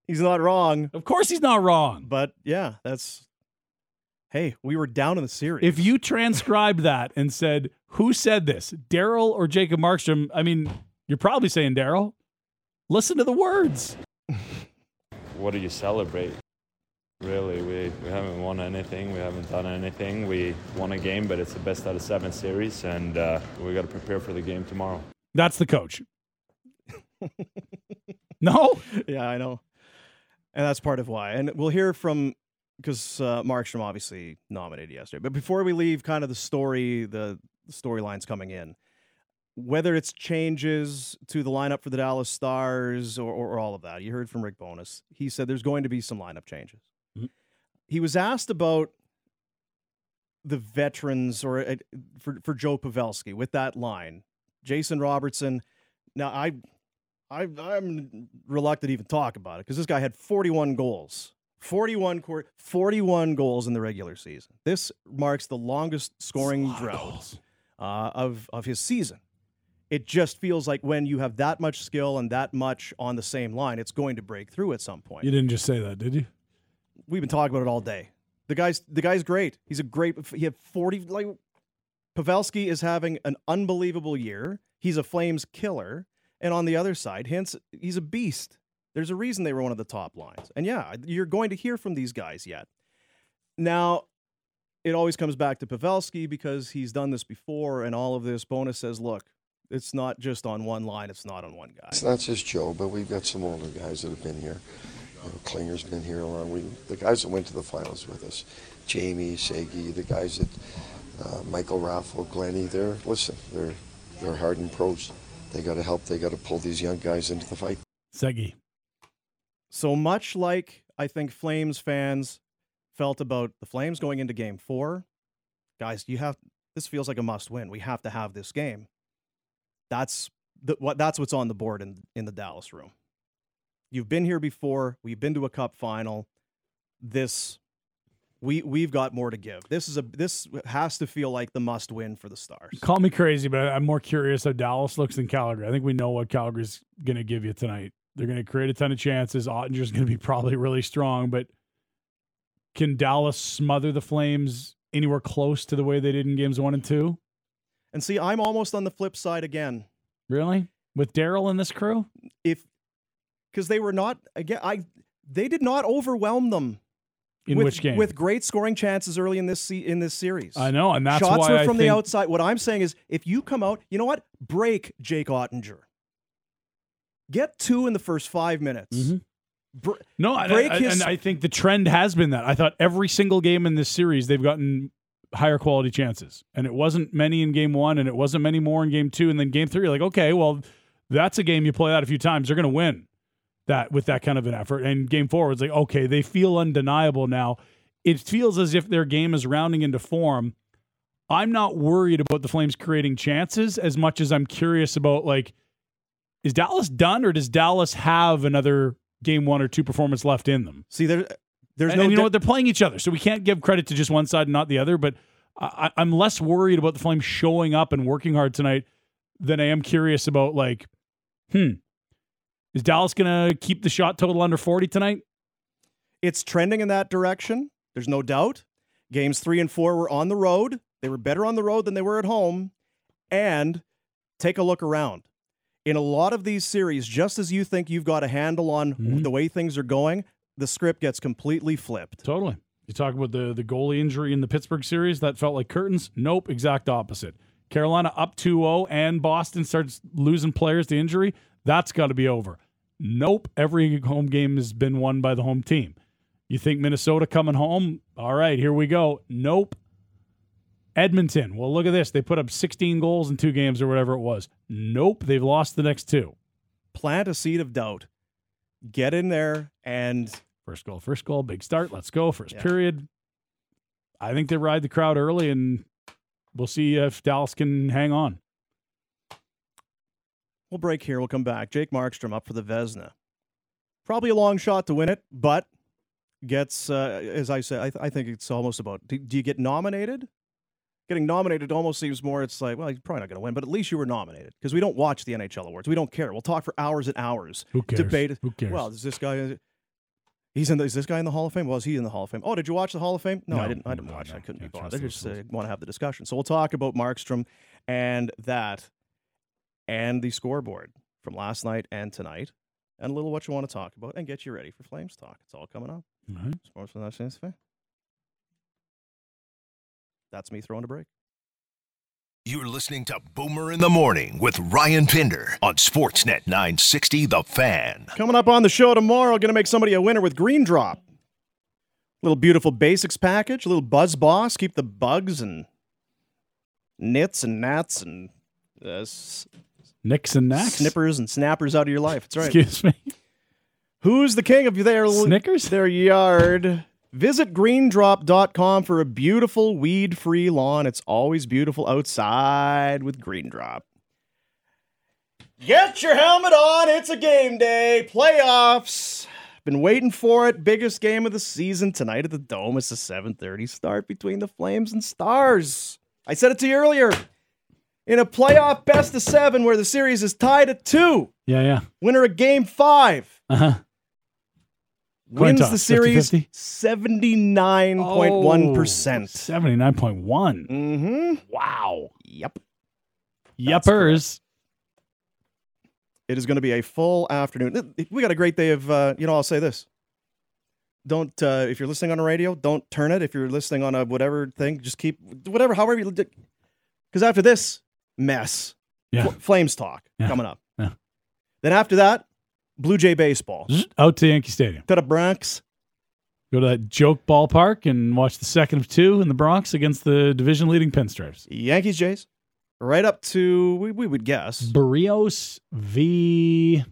[0.07, 2.05] He's not wrong, Of course, he's not wrong.
[2.09, 3.27] but yeah, that's.
[4.31, 5.65] Hey, we were down in the series.
[5.67, 10.71] If you transcribed that and said, "Who said this, Daryl or Jacob Markstrom?" I mean,
[11.07, 12.13] you're probably saying Daryl.
[12.91, 13.97] Listen to the words.
[15.39, 16.33] What do you celebrate?
[17.25, 19.13] Really, we, we haven't won anything.
[19.13, 20.27] We haven't done anything.
[20.27, 23.73] We won a game, but it's the best out of seven series, and uh, we
[23.73, 25.03] got to prepare for the game tomorrow.
[25.35, 26.03] That's the coach.
[28.41, 29.61] no, yeah, I know,
[30.53, 31.33] and that's part of why.
[31.33, 32.35] And we'll hear from
[32.77, 35.23] because uh, Markstrom obviously nominated yesterday.
[35.23, 38.77] But before we leave, kind of the story, the, the storylines coming in,
[39.55, 43.83] whether it's changes to the lineup for the Dallas Stars or, or, or all of
[43.83, 45.03] that, you heard from Rick Bowness.
[45.09, 46.81] He said there's going to be some lineup changes.
[47.87, 48.91] He was asked about
[50.45, 51.77] the veterans or uh,
[52.19, 54.23] for for Joe Pavelski with that line,
[54.63, 55.63] Jason Robertson.
[56.15, 56.53] Now I
[57.31, 61.33] I, I'm reluctant to even talk about it because this guy had 41 goals.
[61.59, 64.53] 41, quar- 41 goals in the regular season.
[64.65, 67.39] This marks the longest scoring drought
[67.79, 69.19] uh, of, of his season.
[69.89, 73.23] It just feels like when you have that much skill and that much on the
[73.23, 75.25] same line, it's going to break through at some point.
[75.25, 76.27] You didn't just say that, did you?
[77.07, 78.11] We've been talking about it all day.
[78.47, 79.59] The guy's the guy's great.
[79.67, 80.17] He's a great.
[80.35, 81.27] He had 40 like
[82.17, 84.61] Pavelski is having an unbelievable year.
[84.79, 86.07] He's a Flames killer.
[86.41, 88.59] And on the other side, hence he's a beast.
[88.95, 90.53] There's a reason they were one of the top lines.
[90.55, 92.69] And yeah, you're going to hear from these guys yet.
[93.57, 94.05] Now,
[94.85, 98.45] it always comes back to Pavelski because he's done this before and all of this.
[98.45, 99.25] Bowness says, look,
[99.71, 101.89] it's not just on one line, it's not on one guy.
[101.89, 104.61] It's not just Joe, but we've got some older guys that have been here.
[105.45, 106.51] Klinger's been here a long.
[106.51, 108.45] We the guys that went to the finals with us,
[108.87, 110.49] Jamie, Segi, the guys that
[111.25, 112.67] uh, Michael Raffl, Glenny.
[112.67, 113.75] They're listen, they're
[114.21, 115.13] they're hardened pros.
[115.53, 116.05] They got to help.
[116.05, 117.79] They got to pull these young guys into the fight.
[118.15, 118.55] Segi.
[119.71, 122.41] So much like I think Flames fans
[122.97, 125.05] felt about the Flames going into game four,
[125.81, 126.37] guys, you have
[126.75, 127.71] this feels like a must win.
[127.71, 128.87] We have to have this game.
[129.91, 130.31] That's
[130.63, 132.93] the, what that's what's on the board in in the Dallas room.
[133.95, 134.99] You've been here before.
[135.05, 136.27] We've been to a cup final.
[137.01, 137.61] This
[138.41, 139.63] we we've got more to give.
[139.69, 142.77] This is a this has to feel like the must win for the Stars.
[142.81, 145.69] Call me crazy, but I'm more curious how Dallas looks than Calgary.
[145.69, 147.93] I think we know what Calgary's going to give you tonight.
[148.17, 149.47] They're going to create a ton of chances.
[149.47, 151.47] Oettinger's going to be probably really strong, but
[152.75, 156.75] can Dallas smother the Flames anywhere close to the way they did in games one
[156.75, 157.17] and two?
[157.93, 159.85] And see, I'm almost on the flip side again.
[160.29, 160.67] Really?
[160.97, 162.07] With Daryl and this crew?
[162.43, 162.65] If
[163.55, 164.81] because they were not again, I
[165.31, 166.81] they did not overwhelm them
[167.47, 167.97] In with, which game?
[167.97, 170.57] with great scoring chances early in this in this series.
[170.57, 172.29] I know, and that's why Shots why were I from the think- outside.
[172.29, 174.25] What I'm saying is, if you come out, you know what?
[174.41, 175.79] Break Jake Oettinger.
[177.31, 178.97] Get two in the first five minutes.
[178.97, 179.23] Mhm.
[179.75, 182.45] Br- No, and break I, his- and I think the trend has been that.
[182.45, 184.91] I thought every single game in this series they've gotten
[185.35, 188.85] higher quality chances, and it wasn't many in game one, and it wasn't many more
[188.85, 189.83] in game two, and then game three.
[189.85, 190.61] You're like, okay, well,
[191.11, 192.49] that's a game you play out a few times.
[192.49, 193.07] They're going to win
[193.67, 194.83] that with that kind of an effort.
[194.83, 197.57] And game four was like, okay, they feel undeniable now.
[198.05, 200.55] It feels as if their game is rounding into form.
[201.31, 205.55] I'm not worried about the Flames creating chances as much as I'm curious about like,
[206.43, 210.67] is Dallas done, or does Dallas have another game one or two performance left in
[210.67, 210.85] them?
[210.91, 211.27] See, there,
[211.79, 212.03] there's and, no.
[212.03, 212.33] and you know what?
[212.33, 214.69] They're playing each other, so we can't give credit to just one side and not
[214.69, 214.99] the other.
[214.99, 215.15] But
[215.59, 218.85] I, I'm less worried about the Flames showing up and working hard tonight
[219.41, 220.85] than I am curious about like,
[221.51, 221.71] hmm,
[222.75, 225.21] is Dallas going to keep the shot total under 40 tonight?
[226.23, 227.71] it's trending in that direction.
[227.95, 228.65] There's no doubt.
[229.13, 230.81] Games three and four were on the road.
[231.03, 232.71] They were better on the road than they were at home.
[233.31, 233.83] And
[234.39, 235.25] take a look around.
[235.85, 238.95] In a lot of these series, just as you think you've got a handle on
[238.95, 239.23] Mhm.
[239.23, 240.25] the way things are going,
[240.57, 242.25] the script gets completely flipped.
[242.25, 242.57] Totally.
[242.87, 246.11] You talk about the the goalie injury in the Pittsburgh series that felt like curtains.
[246.17, 247.35] Nope, exact opposite.
[247.69, 251.35] Carolina up 2-0 and Boston starts losing players to injury.
[251.67, 252.59] That's got to be over.
[253.01, 255.95] Nope, every home game has been won by the home team.
[256.49, 258.01] You think Minnesota coming home?
[258.17, 259.21] All right, here we go.
[259.29, 259.75] Nope.
[260.97, 261.57] Edmonton.
[261.57, 262.11] Well, look at this.
[262.13, 264.49] They put up 16 goals in two games or whatever it was.
[264.69, 266.37] Nope, they've lost the next two.
[266.93, 268.07] Plant a seed of doubt.
[268.91, 270.31] Get in there and
[270.65, 271.93] First goal, first goal, big start.
[271.93, 272.33] Let's go.
[272.33, 272.63] First Yeah.
[272.63, 273.07] period.
[274.19, 275.85] I think they ride the crowd early, and
[276.57, 278.39] we'll see if Dallas can hang on.
[280.75, 281.21] We'll break here.
[281.21, 281.71] We'll come back.
[281.71, 283.13] Jake Markstrom up for the Vezina.
[284.05, 285.69] Probably a long shot to win it, but
[286.45, 289.45] gets, uh, as I said, I, th- I think it's almost about do, do you
[289.45, 290.27] get nominated?
[291.09, 293.63] Getting nominated almost seems more, it's like, well, you're probably not going to win, but
[293.63, 295.87] at least you were nominated because we don't watch the NHL awards.
[295.87, 296.33] We don't care.
[296.33, 297.65] We'll talk for hours and hours.
[297.71, 298.01] Who cares?
[298.01, 298.37] Debate.
[298.43, 298.73] Who cares?
[298.73, 299.59] Well, is this guy.
[300.57, 300.79] He's in.
[300.79, 301.69] The, is this guy in the Hall of Fame?
[301.69, 302.43] Was he in the Hall of Fame?
[302.45, 303.45] Oh, did you watch the Hall of Fame?
[303.47, 303.87] No, I didn't.
[303.87, 304.31] I didn't no, watch.
[304.31, 304.39] no.
[304.39, 305.01] I couldn't be bothered.
[305.01, 306.27] those Just uh, want to have the discussion.
[306.27, 307.47] So we'll talk about Markstrom
[307.87, 308.91] and that,
[309.89, 310.93] and the scoreboard
[311.23, 312.53] from last night and tonight,
[312.99, 315.17] and a little what you want to talk about, and get you ready for Flames
[315.17, 315.39] talk.
[315.45, 316.05] It's all coming up.
[316.37, 316.55] All right.
[316.67, 317.55] Sports for that fan.
[320.33, 321.07] That's me throwing a break.
[322.45, 328.07] You're listening to Boomer in the Morning with Ryan Pinder on Sportsnet 960 The Fan.
[328.17, 331.01] Coming up on the show tomorrow, going to make somebody a winner with Green Drop.
[332.23, 335.65] Little beautiful basics package, a little Buzz Boss, keep the bugs and
[336.99, 338.29] nits and gnats and
[338.85, 339.47] uh, s-
[340.05, 340.75] Nicks and knacks.
[340.75, 342.29] snippers and snappers out of your life.
[342.29, 342.55] That's right.
[342.55, 342.95] Excuse me.
[344.03, 345.71] Who's the king of their Snickers?
[345.71, 346.85] their yard?
[347.15, 350.87] Visit greendrop.com for a beautiful weed-free lawn.
[350.87, 353.81] It's always beautiful outside with Greendrop.
[355.65, 356.89] Get your helmet on.
[356.89, 358.07] It's a game day.
[358.13, 359.27] Playoffs.
[359.65, 360.65] Been waiting for it.
[360.65, 362.77] Biggest game of the season tonight at the Dome.
[362.77, 365.99] It's a 7:30 start between the Flames and Stars.
[366.27, 367.11] I said it to you earlier.
[368.07, 371.33] In a playoff best of 7 where the series is tied at 2.
[371.47, 371.81] Yeah, yeah.
[372.03, 373.75] Winner of game 5 Uh huh.
[375.31, 376.51] Wins toss, the series 50-50?
[376.53, 379.29] 79.1%.
[379.29, 380.67] Seventy nine point one.
[380.71, 381.35] Mm-hmm.
[381.49, 382.11] Wow.
[382.25, 382.59] Yep.
[383.59, 384.39] That's Yuppers.
[386.29, 387.95] It is going to be a full afternoon.
[388.11, 389.87] We got a great day of, uh, you know, I'll say this.
[391.07, 393.23] Don't, uh, if you're listening on a radio, don't turn it.
[393.23, 397.83] If you're listening on a whatever thing, just keep, whatever, however you, because after this
[398.19, 398.75] mess,
[399.13, 399.25] Yeah.
[399.25, 400.29] Fl- Flames talk Yeah.
[400.29, 400.61] coming up.
[400.79, 400.91] Yeah.
[401.63, 402.27] Then after that,
[402.79, 403.69] Blue Jay baseball.
[403.99, 404.83] Out to Yankee Stadium.
[404.89, 405.63] To the Bronx.
[406.53, 410.05] Go to that joke ballpark and watch the second of two in the Bronx against
[410.05, 411.47] the division leading Pinstripes.
[411.51, 412.27] Yankees, Jays.
[412.81, 416.85] Right up to, we, we would guess, Berríos v.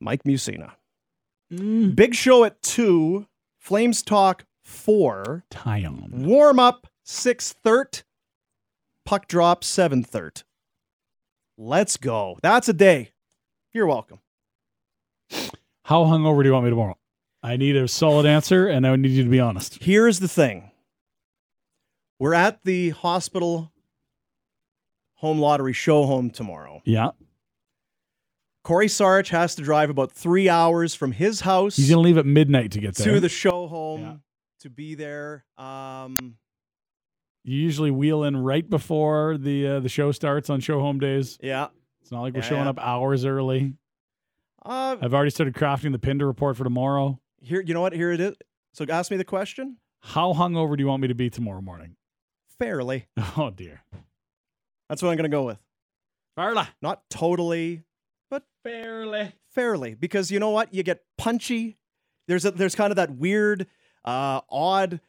[0.00, 0.72] Mike Musina.
[1.52, 3.26] Mm, Big show at two.
[3.58, 5.44] Flames talk four.
[5.50, 6.10] Tyon.
[6.10, 8.02] Warm up six thirty.
[9.10, 10.42] Puck drop seven thirty.
[11.58, 12.38] Let's go.
[12.44, 13.10] That's a day.
[13.72, 14.20] You're welcome.
[15.82, 16.96] How hungover do you want me tomorrow?
[17.42, 19.82] I need a solid answer, and I need you to be honest.
[19.82, 20.70] Here's the thing.
[22.20, 23.72] We're at the hospital
[25.14, 26.80] home lottery show home tomorrow.
[26.84, 27.08] Yeah,
[28.62, 32.26] Corey Sarich has to drive about three hours from his house he's gonna leave at
[32.26, 33.14] midnight to get there.
[33.14, 34.16] to the show home Yeah.
[34.60, 35.46] to be there.
[35.58, 36.36] Um,
[37.44, 41.38] you usually wheel in right before the uh, the show starts on show home days.
[41.42, 41.68] yeah.
[42.02, 42.70] It's not like we're Yeah, showing yeah.
[42.70, 43.74] up hours early.
[44.64, 47.20] Uh, I've already started crafting the Pinder report for tomorrow.
[47.40, 47.92] here, you know what?
[47.92, 48.34] Here it is.
[48.72, 49.76] So ask me the question.
[50.00, 51.96] How hungover do you want me to be tomorrow morning?
[52.58, 53.06] Fairly.
[53.36, 53.82] Oh dear.
[54.88, 55.58] That's what I'm going to go with.
[56.36, 56.64] Fairly.
[56.82, 57.84] Not totally,
[58.30, 59.32] but Fairly.
[59.54, 59.94] fairly.
[59.94, 60.72] Because you know what?
[60.74, 61.76] You get punchy.
[62.28, 63.66] There's a, there's kind of that weird,
[64.04, 65.00] uh, odd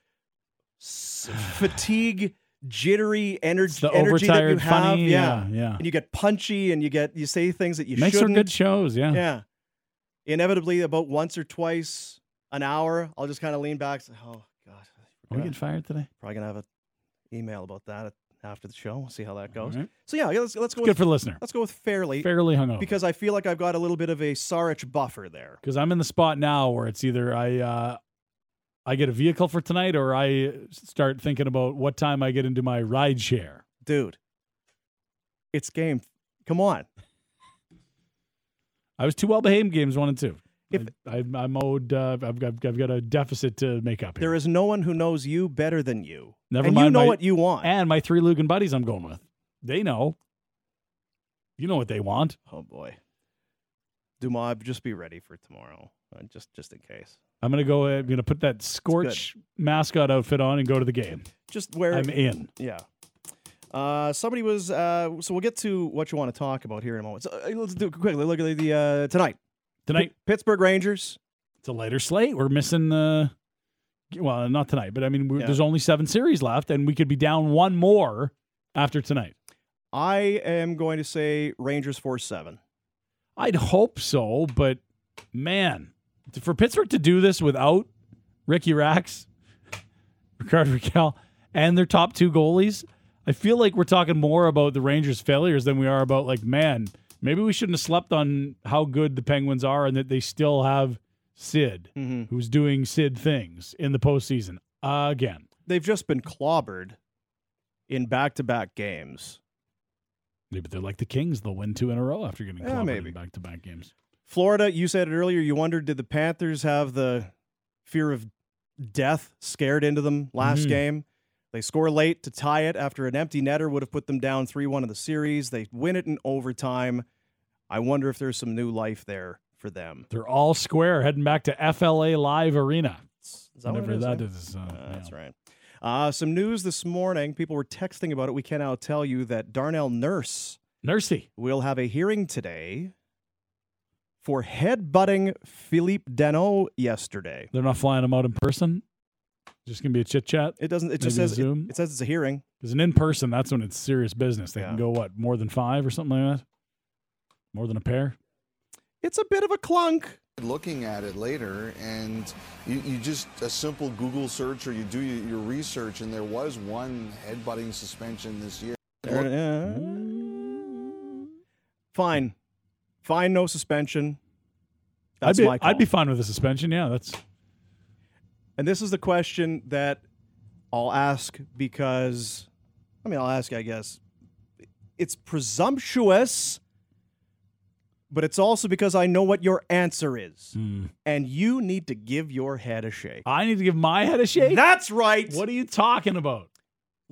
[0.82, 2.36] fatigue,
[2.68, 4.70] jittery energy, It's energy that you have.
[4.70, 5.10] funny.
[5.10, 5.48] yeah.
[5.50, 5.76] Yeah, yeah.
[5.78, 8.36] and you get punchy, and you get you say things that you Makes for shouldn't.
[8.36, 8.96] good shows.
[8.96, 9.14] Yeah.
[9.14, 9.42] Yeah.
[10.26, 12.20] Inevitably, about once or twice
[12.52, 14.02] an hour, I'll just kind of lean back.
[14.02, 14.84] Say, oh God, Are
[15.32, 16.08] we getting fired today?
[16.20, 16.64] probably gonna have an
[17.34, 18.14] email about that
[18.44, 18.98] after the show.
[19.00, 19.76] We'll see how that goes.
[19.76, 19.90] Right.
[20.06, 21.38] So yeah, let's let's go Good with for the listener.
[21.42, 22.80] let's go with fairly Fairly hungover.
[22.80, 25.58] because I feel like I've got a little bit of a Sarich buffer there.
[25.62, 27.98] because I'm in the spot now where it's either I uh,
[28.86, 32.46] I get a vehicle for tonight or I start thinking about what time I get
[32.46, 33.66] into my ride share.
[33.86, 34.18] Dude,
[35.54, 36.02] it's game.
[36.48, 36.86] Come on.
[38.98, 40.38] I was two well behaved games one and two.
[40.72, 41.92] If- I, I, I'm owed.
[41.92, 44.30] Uh, I've, got, I've got a deficit to make up here.
[44.30, 46.36] There is no one who knows you better than you.
[46.50, 47.66] Never and mind you know my- what you want.
[47.66, 49.20] and my three Lugan buddies I'm going with.
[49.62, 50.18] They know.
[51.58, 52.38] You know what they want.
[52.52, 52.98] oh boy.
[54.22, 55.92] Dumas, just be ready for tomorrow.
[56.16, 57.18] uh, just just in case.
[57.42, 57.86] I'm gonna go.
[57.88, 61.24] I'm gonna put that Scorch mascot outfit on and go to the game.
[61.50, 62.50] Just where I'm in.
[62.58, 62.78] Yeah.
[63.74, 64.70] Uh, somebody was.
[64.70, 67.24] Uh, so we'll get to what you want to talk about here in a moment.
[67.24, 68.26] So uh, let's do it quickly.
[68.26, 69.38] Look at the uh, tonight.
[69.88, 71.18] Tonight, P- Pittsburgh Rangers.
[71.60, 72.36] it's a later slate.
[72.36, 73.32] We're missing the.
[74.16, 75.46] Well, not tonight, but I mean, Yeah.
[75.46, 78.34] there's only seven series left, and we could be down one more
[78.76, 79.36] after tonight.
[79.94, 82.60] I am going to say Rangers four seven.
[83.38, 84.80] I'd hope so, but
[85.34, 85.94] man,
[86.42, 87.88] for Pittsburgh to do this without
[88.48, 89.28] Ricky Rax,
[90.40, 91.14] Rickard Rakell,
[91.54, 92.84] and their top two goalies,
[93.28, 96.44] I feel like we're talking more about the Rangers' failures than we are about like,
[96.44, 96.88] man,
[97.22, 100.64] maybe we shouldn't have slept on how good the Penguins are and that they still
[100.64, 101.00] have
[101.36, 102.24] Sid, Mm-hmm.
[102.36, 105.48] who's doing Sid things in the postseason again.
[105.68, 106.92] They've just been clobbered
[107.90, 109.40] in back to back games.
[110.52, 112.86] Maybe they're like the Kings; they'll win two in a row after getting Yeah, clobbered
[112.86, 113.08] maybe.
[113.10, 113.94] in back-to-back games.
[114.26, 115.40] Florida, you said it earlier.
[115.40, 117.32] You wondered did the Panthers have the
[117.84, 118.28] fear of
[118.92, 120.70] death scared into them last Mhm.
[120.70, 121.06] game?
[121.54, 124.46] They score late to tie it after an empty netter would have put them down
[124.48, 125.50] 3 1 in the series.
[125.50, 127.04] They win it in overtime.
[127.70, 130.06] I wonder if there's some new life there for them.
[130.10, 133.02] They're all square, heading back to FLA Live Arena.
[133.22, 134.62] Is that what Whatever it is, that yeah?
[134.62, 135.16] Uh, Uh, That's yeah.
[135.18, 135.36] right.
[135.82, 137.34] Uh, some news this morning.
[137.34, 138.34] People were texting about it.
[138.34, 141.30] We can now tell you that Darnell Nurse Nursey.
[141.36, 142.94] will have a hearing today
[144.24, 147.50] for headbutting Phillip Danault yesterday.
[147.52, 148.84] They're not flying him out in person.
[149.68, 150.56] Just gonna be a chit chat.
[150.60, 150.92] It doesn't.
[150.92, 151.68] It just Maybe a says it, Zoom?
[151.70, 152.42] it says it's a hearing.
[152.60, 154.52] Because an in person, that's when it's serious business.
[154.52, 154.68] They Yeah.
[154.70, 156.46] can go what more than five or something like that.
[157.54, 158.16] More than a pair.
[159.04, 160.20] It's a bit of a clunk.
[160.42, 162.34] looking at it later and
[162.66, 166.24] you, you just a simple google search or you do your, your research and there
[166.24, 171.26] was one headbutting suspension this year There- yeah.
[171.94, 172.34] Fine,
[173.02, 173.34] fine.
[173.34, 174.18] No suspension.
[175.20, 175.70] That's I'd be, my call.
[175.70, 176.72] I'd be fine with a suspension.
[176.72, 177.14] Yeah, that's
[178.58, 180.02] And this is the question that
[180.74, 182.48] I'll ask because,
[183.06, 184.00] I mean, I'll ask, I guess.
[184.98, 186.60] It's presumptuous,
[188.12, 190.52] but it's also because I know what your answer is.
[190.54, 190.86] Hmm.
[191.06, 193.24] And you need to give your head a shake.
[193.26, 194.56] I need to give my head a shake.
[194.56, 195.32] That's right.
[195.34, 196.51] What are you talking about?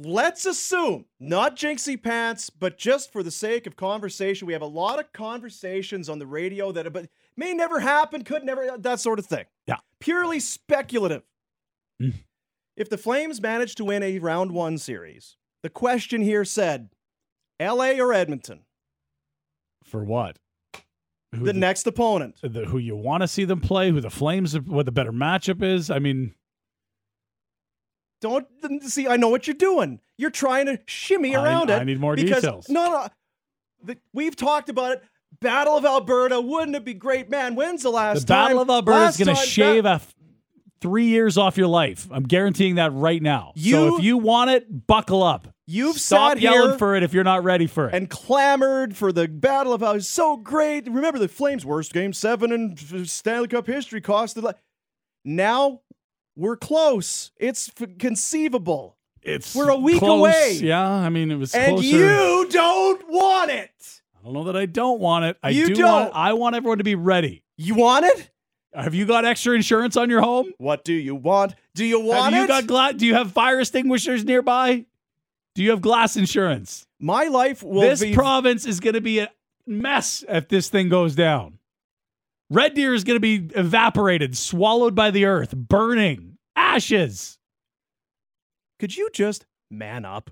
[0.01, 4.65] Let's assume, not jinxie pants, but just for the sake of conversation, we have a
[4.65, 9.19] lot of conversations on the radio that but may never happen, could never, that sort
[9.19, 9.43] of thing.
[9.67, 9.77] Yeah.
[9.99, 11.23] Purely speculative.
[12.01, 12.13] Mm.
[12.77, 16.89] If the Flames manage to win a round one series, the question here said
[17.59, 18.61] LA or Edmonton,
[19.83, 20.39] For what?
[21.35, 22.39] Who the next opponent.
[22.41, 23.91] the, who you want to see them play?
[23.91, 24.57] Who the Flames?
[24.57, 25.91] What the better matchup is?
[25.91, 26.33] I mean,
[28.21, 28.47] Don't
[28.83, 29.99] see, I know what you're doing.
[30.17, 31.79] You're trying to shimmy I- around it.
[31.79, 32.69] I need more because, details.
[32.69, 33.07] No, no.
[33.83, 35.03] The, we've talked about it.
[35.41, 36.41] Battle of Alberta.
[36.41, 37.29] Wouldn't it be great?
[37.29, 40.13] Man, when's the last the Battle of Alberta is going to shave Ba- a f-
[40.81, 42.07] three years off your life.
[42.11, 43.53] I'm guaranteeing that right now.
[43.55, 45.47] so if you want it, buckle up.
[45.65, 47.93] You've Stop yelling here for it if you're not ready for it.
[47.93, 50.87] and clamored for the battle of how it's so great.
[50.87, 54.41] Remember the Flames' worst game seven in uh, Stanley Cup history costed.
[54.41, 54.57] Like,
[55.23, 55.81] now
[56.39, 57.31] we're close.
[57.37, 60.19] It's f- conceivable, it's we're a week close.
[60.19, 60.57] away.
[60.61, 61.85] Yeah, I mean it was and closer.
[61.87, 64.01] you don't want it.
[64.19, 65.37] I don't know that I don't want it.
[65.43, 65.91] I You do don't.
[65.91, 67.43] want I want everyone to be ready.
[67.57, 68.31] You want it?
[68.73, 70.51] Have you got extra insurance on your home?
[70.57, 71.55] What do you want?
[71.75, 74.85] Do you want have you got gla- do you have fire extinguishers nearby?
[75.55, 76.85] Do you have glass insurance?
[76.99, 79.29] My life will this be province is going to be a
[79.65, 81.58] mess if this thing goes down.
[82.49, 87.37] Red Deer is going to be evaporated, swallowed by the earth, burning, ashes.
[88.79, 90.31] Could you just man up?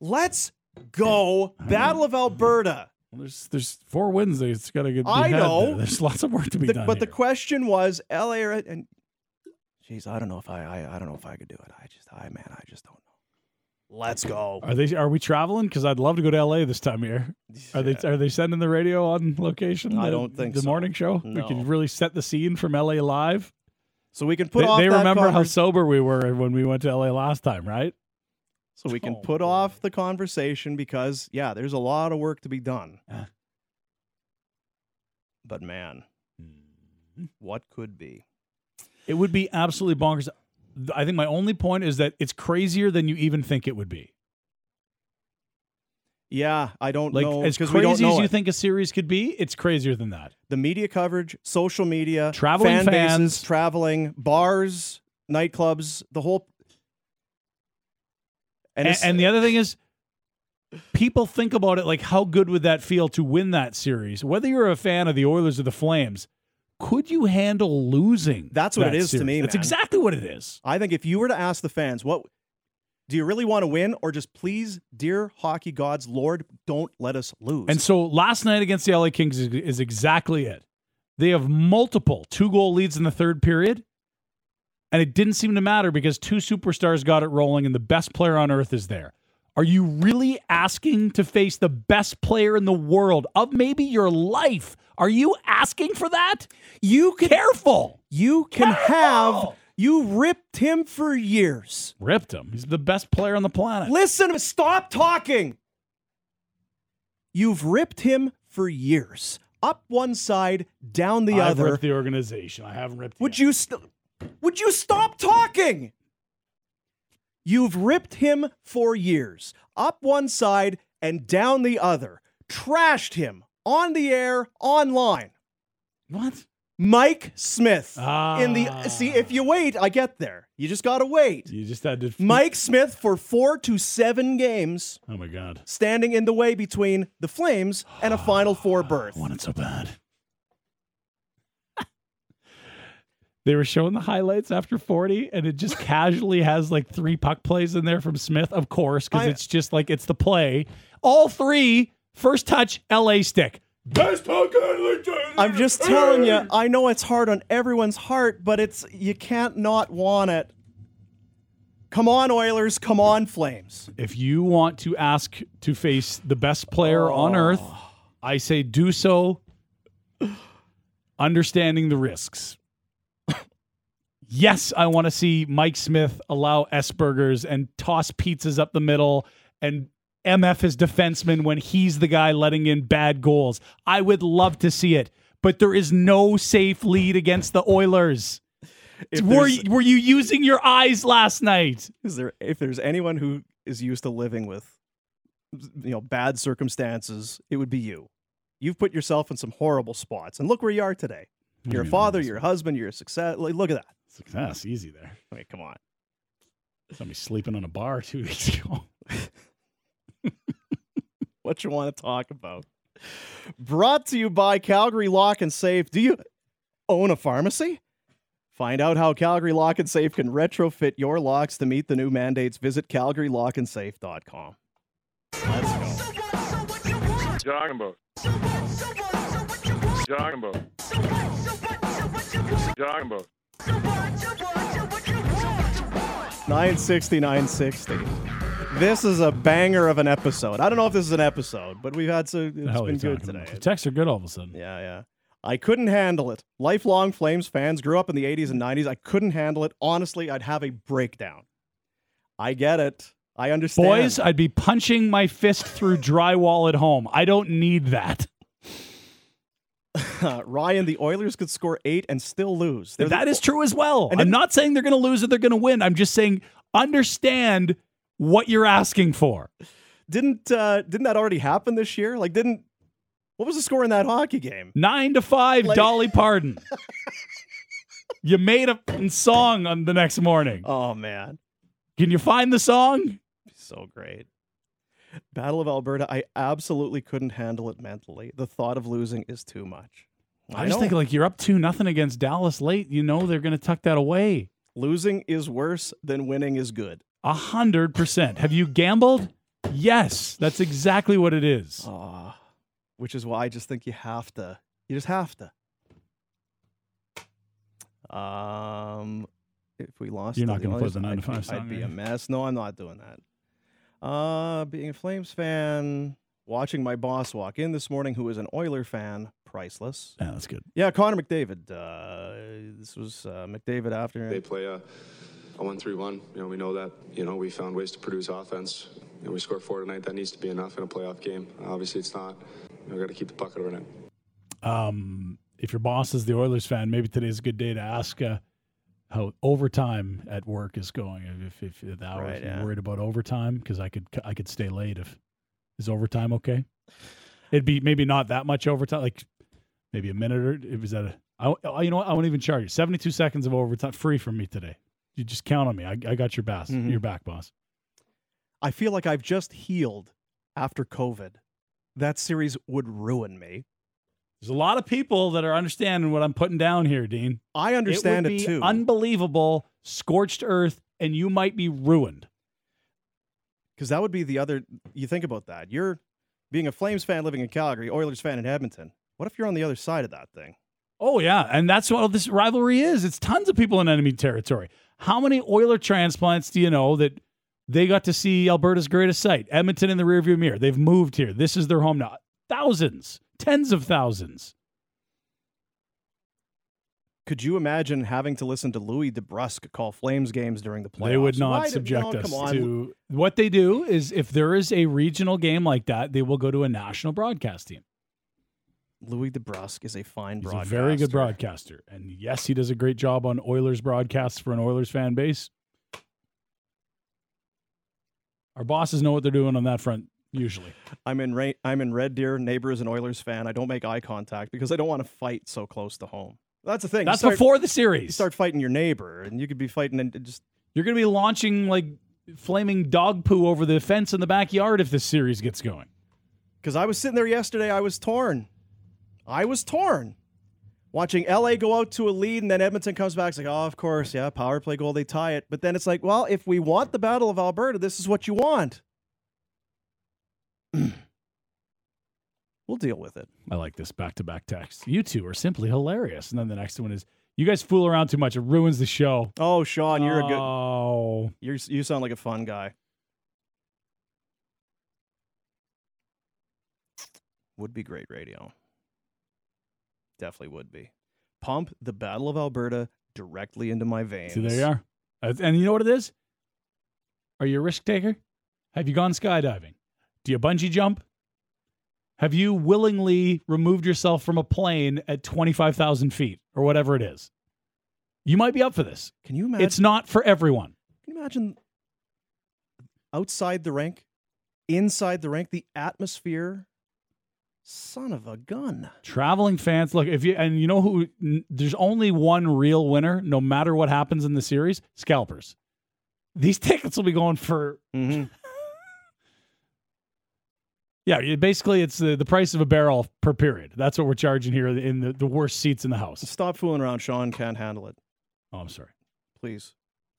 [0.00, 0.52] Let's
[0.92, 1.54] go.
[1.60, 2.90] Battle of Alberta.
[3.10, 4.42] Well, there's there's four wins.
[4.42, 5.06] It's got to get.
[5.06, 5.66] I know.
[5.68, 5.76] there.
[5.78, 6.86] There's lots of work to be The- done.
[6.86, 8.86] but the question was, LA or- and
[9.88, 11.70] jeez, I don't know if I, I I don't know if I could do it.
[11.80, 13.05] I just I man, I just don't know.
[13.88, 14.58] Let's go.
[14.62, 15.66] are they are we traveling?
[15.66, 17.34] Because I'd love to go to LA this time of year.
[17.72, 19.96] Are they are they sending the radio on location?
[19.98, 20.68] I don't think the so.
[20.68, 21.22] morning show.
[21.24, 23.52] We can really set the scene from LA live.
[24.12, 26.64] So we can put They, off they that remember how sober we were when we
[26.64, 27.94] went to LA last time, right?
[28.74, 29.46] so we can Oh, put boy.
[29.46, 32.98] off the conversation because yeah, there's a lot of work to be done.
[35.44, 36.02] But man,
[36.42, 37.26] Mm-hmm.
[37.38, 38.24] what could be?
[39.06, 40.28] It would be absolutely bonkers.
[40.94, 43.88] I think my only point is that it's crazier than you even think it would
[43.88, 44.12] be.
[46.28, 48.30] Yeah, I don't Like know as because we don't crazy as you it.
[48.30, 50.32] think a series could be, it's crazier than that.
[50.48, 53.18] the media coverage, social media, Traveling fan fans.
[53.34, 55.00] bases, traveling bars,
[55.30, 56.48] nightclubs, the whole.
[58.74, 59.76] And, And, and the other thing is,
[60.92, 64.24] people think about it like, how good would that feel to win that series?
[64.24, 66.26] Whether you're a fan of the Oilers or the Flames,
[66.78, 68.50] could you handle losing?
[68.52, 69.40] That's what it is that is to me.
[69.40, 69.60] That's man.
[69.60, 70.60] exactly what it is.
[70.64, 72.22] I think if you were to ask the fans, what
[73.08, 77.14] do you really want to win, or just please, dear hockey gods, Lord, don't let
[77.14, 77.66] us lose.
[77.68, 80.64] And so last night against the LA Kings is, is exactly it.
[81.18, 83.84] They have multiple two goal leads in the third period,
[84.90, 88.12] and it didn't seem to matter because two superstars got it rolling, and the best
[88.12, 89.12] player on earth is there.
[89.56, 94.10] Are you really asking to face the best player in the world of maybe your
[94.10, 94.76] life?
[94.98, 96.46] Are you asking for that?
[96.82, 98.00] you can Careful.
[98.10, 101.94] you can have you ripped him for years.
[102.00, 102.48] Ripped him.
[102.52, 103.90] He's the best player on the planet.
[103.90, 105.58] Listen, stop talking.
[107.34, 109.38] You've ripped him for years.
[109.62, 111.64] Up one side, down the I've other.
[111.72, 112.64] ripped the organization.
[112.64, 113.20] I haven't ripped.
[113.20, 113.82] Would you st-
[114.40, 115.92] would you stop talking?
[117.44, 122.20] You've ripped him for years, up one side and down the other.
[122.48, 125.32] Trashed him on the air, online.
[126.08, 126.46] what?
[126.78, 128.82] Mike Smith in the Ah.
[128.82, 130.46] see if you wait, I get there.
[130.58, 131.48] You just got to wait.
[131.50, 132.12] You just had to.
[132.18, 135.62] Mike Smith for 4 to 7 games Oh my God.
[135.64, 139.16] standing in the way between the Flames and a final four berth.
[139.16, 139.88] I want it so bad.
[143.46, 147.42] they were showing the highlights after 40, and it just casually has like three puck
[147.42, 150.66] plays in there from Smith, of course, because it's just like it's the play.
[151.00, 153.60] All three, first touch, LA stick.
[153.84, 155.34] Best puck in the game.
[155.38, 159.56] I'm just telling you, I know it's hard on everyone's heart, but it's you can't
[159.56, 160.50] not want it.
[161.90, 162.80] Come on, Oilers.
[162.80, 163.88] Come on, Flames.
[163.96, 167.38] If you want to ask to face the best player on oh.
[167.38, 167.62] earth,
[168.22, 169.40] I say do so
[171.18, 172.56] understanding the risks.
[174.26, 179.26] yes, I want to see Mike Smith allow Esbergers and toss pizzas up the middle
[179.62, 179.86] and
[180.26, 183.60] MF his defenseman when he's the guy letting in bad goals.
[183.86, 185.10] I would love to see it,
[185.42, 188.40] but there is no safe lead against the Oilers.
[189.22, 191.90] Were, there's- were you using your eyes last night?
[192.02, 194.66] Is there if there's anyone who is used to living with
[195.82, 198.08] you know bad circumstances, it would be you.
[198.58, 201.26] You've put yourself in some horrible spots, and look where you are today.
[201.64, 203.36] You're a father, you're a husband, you're a success.
[203.38, 203.86] Like, look at that.
[204.08, 205.10] Success, easy there.
[205.30, 205.74] I mean, come on.
[206.92, 208.84] Somebody sleeping on a bar two weeks ago.
[211.42, 212.64] What you want to talk about?
[213.56, 215.88] Brought to you by Calgary Lock and Safe.
[215.88, 216.16] Do you
[216.88, 217.80] own a pharmacy?
[218.50, 222.10] Find out how Calgary Lock and Safe can retrofit your locks to meet the new
[222.10, 222.56] mandates.
[222.56, 224.56] Visit calgarylockandsafe.com.
[225.46, 227.52] Let's go.
[227.52, 227.96] Talking about.
[230.08, 230.56] Talking about.
[232.76, 233.26] Talking about.
[236.48, 237.98] 960, 960.
[238.78, 240.60] This is a banger of an episode.
[240.60, 242.98] I don't know if this is an episode, but we've had so The it's been
[242.98, 243.38] good today.
[243.38, 243.46] about?
[243.54, 244.52] The texts are good all of a sudden.
[244.54, 245.02] Yeah, yeah.
[245.42, 246.44] I couldn't handle it.
[246.58, 248.86] Lifelong Flames fans grew up in the 80s and 90s.
[248.86, 249.72] I couldn't handle it.
[249.80, 251.44] Honestly, I'd have a breakdown.
[252.38, 253.12] I get it.
[253.34, 253.88] I understand.
[253.88, 257.08] Boys, I'd be punching my fist through drywall at home.
[257.10, 258.26] I don't need that.
[260.44, 262.96] Ryan, the Oilers could score eight and still lose.
[262.96, 264.08] They're the- That is true as well.
[264.12, 265.80] And I'm it- not saying they're going to lose or they're going to win.
[265.80, 266.42] I'm just saying
[266.74, 267.76] understand
[268.18, 269.50] what you're asking for.
[270.08, 272.16] Didn't uh, didn't that already happen this year?
[272.18, 272.62] Like, didn't
[273.36, 274.72] what was the score in that hockey game?
[274.74, 276.58] Nine to five, Like- Dolly Parton.
[278.22, 278.78] you made a
[279.10, 280.62] song on the next morning.
[280.64, 281.38] Oh man,
[281.98, 283.18] Can you find the song?
[283.54, 284.26] so great.
[285.32, 286.06] Battle of Alberta.
[286.12, 288.30] I absolutely couldn't handle it mentally.
[288.36, 290.06] The thought of losing is too much.
[290.54, 290.80] I, just know.
[290.80, 292.88] think like you're up two nothing against Dallas late.
[292.90, 294.50] You know they're going to tuck that away.
[294.76, 297.02] losing is worse than winning is good.
[297.26, 298.38] A hundred percent.
[298.38, 299.28] Have you gambled?
[299.72, 301.82] Yes, that's exactly what it is.
[301.84, 302.38] Ah,
[302.98, 304.58] which is why I just think you have to.
[304.88, 305.50] You just have to.
[308.16, 309.26] Um,
[309.80, 311.56] if we lost, You're not gonna Oilers, play the nine to I'd be- five song,
[311.56, 312.28] I'd be a mess.
[312.28, 314.06] No, I'm not doing that.
[314.06, 316.16] Uh, being a Flames fan,
[316.46, 320.14] watching my boss walk in this morning, who is an Oiler fan, priceless.
[320.20, 320.62] Yeah, that's good.
[320.76, 321.68] Yeah, Connor McDavid.
[321.70, 324.30] Uh, this was uh, McDavid after.
[324.30, 324.80] They play a,
[325.58, 326.20] a one-three-one.
[326.34, 326.90] You know, we know that.
[327.12, 328.88] You know, we found ways to produce offense.
[329.20, 330.02] You know, we scored four tonight.
[330.02, 331.46] That needs to be enough in a playoff game.
[331.64, 332.36] Obviously, it's not.
[332.86, 333.82] You know, got to keep the puck out of net.
[334.62, 338.20] Um, if your boss is the Oilers fan, maybe today's a good day to ask
[338.20, 338.38] uh,
[339.10, 341.22] how overtime at work is going.
[341.46, 342.62] If if, if that Right, was yeah.
[342.62, 344.98] worried about overtime, because I could I could stay late.
[344.98, 345.16] If
[345.78, 346.64] is overtime okay?
[347.50, 349.24] It'd be maybe not that much overtime, like
[349.92, 351.14] maybe a minute or it was that a.
[351.38, 352.06] I, you know what?
[352.06, 352.68] I won't even charge you.
[352.68, 354.78] Seventy-two seconds of overtime free from me today.
[355.16, 355.84] You just count on me.
[355.84, 356.68] I, I got your back.
[356.68, 356.90] Mhm.
[356.90, 357.50] Your back, boss.
[358.62, 360.12] I feel like I've just healed
[360.54, 361.36] after COVID.
[361.96, 363.64] That series would ruin me.
[364.40, 367.40] There's a lot of people that are understanding what I'm putting down here, Dean.
[367.54, 368.60] I understand it, it, be too.
[368.62, 372.28] Unbelievable, scorched earth, and you might be ruined.
[373.74, 374.62] Because that would be the other.
[374.92, 375.70] You think about that.
[375.70, 376.00] You're
[376.50, 378.92] being a Flames fan living in Calgary, Oilers fan in Edmonton.
[379.16, 380.56] What if you're on the other side of that thing?
[380.98, 383.04] Oh yeah, and that's what this rivalry is.
[383.04, 384.68] It's tons of people in enemy territory.
[384.98, 387.20] How many Oiler transplants do you know that
[387.68, 390.58] they got to see Alberta's greatest sight, Edmonton in the rearview mirror?
[390.58, 391.32] They've moved here.
[391.34, 392.16] This is their home now.
[392.48, 394.54] Thousands, tens of thousands.
[397.26, 401.08] Could you imagine having to listen to Louie DeBrusk call Flames games during the playoffs?
[401.08, 404.54] They would not Why did- subject no, us to what they do is if there
[404.54, 407.80] is a regional game like that, they will go to a national broadcast team.
[409.00, 410.76] Louie DeBrusk is a fine He's a broadcaster.
[410.76, 411.84] very good broadcaster.
[411.88, 415.50] And yes, he does a great job on Oilers broadcasts for an Oilers fan base.
[418.56, 420.72] Our bosses know what they're doing on that front usually.
[421.04, 422.38] I'm in Ra- I'm in Red Deer.
[422.38, 423.46] Neighbor is an Oilers fan.
[423.46, 426.38] I don't make eye contact because I don't want to fight so close to home.
[426.64, 427.04] That's the thing.
[427.06, 428.02] That's start- before the series.
[428.04, 430.42] You start fighting your neighbor, and you could be fighting and just
[430.74, 431.84] You're going to be launching like
[432.36, 435.86] flaming dog poo over the fence in the backyard if this series gets going.
[436.60, 437.70] because I was sitting there yesterday.
[437.70, 438.48] I was torn.
[439.26, 440.16] I was torn.
[440.92, 443.30] Watching LA go out to a lead and then Edmonton comes back.
[443.30, 445.44] It's like, oh, of course, yeah, power play goal, they tie it.
[445.50, 448.26] But then it's like, well, if we want the Battle of Alberta, this is what
[448.26, 448.80] you want.
[450.72, 450.92] we'll
[452.78, 453.28] deal with it.
[453.50, 454.86] I like this back to back text.
[454.86, 456.30] You two are simply hilarious.
[456.30, 457.04] And then the next one is
[457.36, 458.36] you guys fool around too much.
[458.36, 459.32] It ruins the show.
[459.38, 460.38] Oh, Sean, you're a good.
[460.38, 461.30] Oh.
[461.40, 462.72] You're, you sound like a fun guy.
[467.58, 468.52] Would be great radio.
[470.18, 470.90] Definitely would be.
[471.42, 474.34] Pump the Battle of Alberta directly into my veins.
[474.34, 474.82] See, there you are.
[475.22, 476.12] Uh, And you know what it is?
[477.40, 478.16] Are you a risk taker?
[478.74, 479.74] Have you gone skydiving?
[480.24, 481.02] Do you bungee jump?
[482.18, 487.30] Have you willingly removed yourself from a plane at 25,000 feet or whatever it is?
[488.24, 489.12] You might be up for this.
[489.24, 489.66] Can you imagine?
[489.66, 490.74] It's not for everyone.
[491.04, 491.56] Can you imagine
[493.12, 494.04] outside the rank,
[494.68, 496.66] inside the rank, the atmosphere?
[497.68, 498.88] Son of a gun.
[499.02, 501.08] Traveling fans, look, if you, and you know who,
[501.50, 505.56] there's only one real winner, no matter what happens in the series scalpers.
[506.36, 508.24] These tickets will be going for Mm-hmm.
[511.06, 513.72] Yeah, basically it's the, the price of a barrel per period.
[513.76, 516.28] That's what we're charging here in the, the worst seats in the house.
[516.28, 516.98] Stop fooling around.
[516.98, 517.96] Sean can't handle it.
[518.52, 518.88] Oh, I'm sorry.
[519.40, 519.74] Please.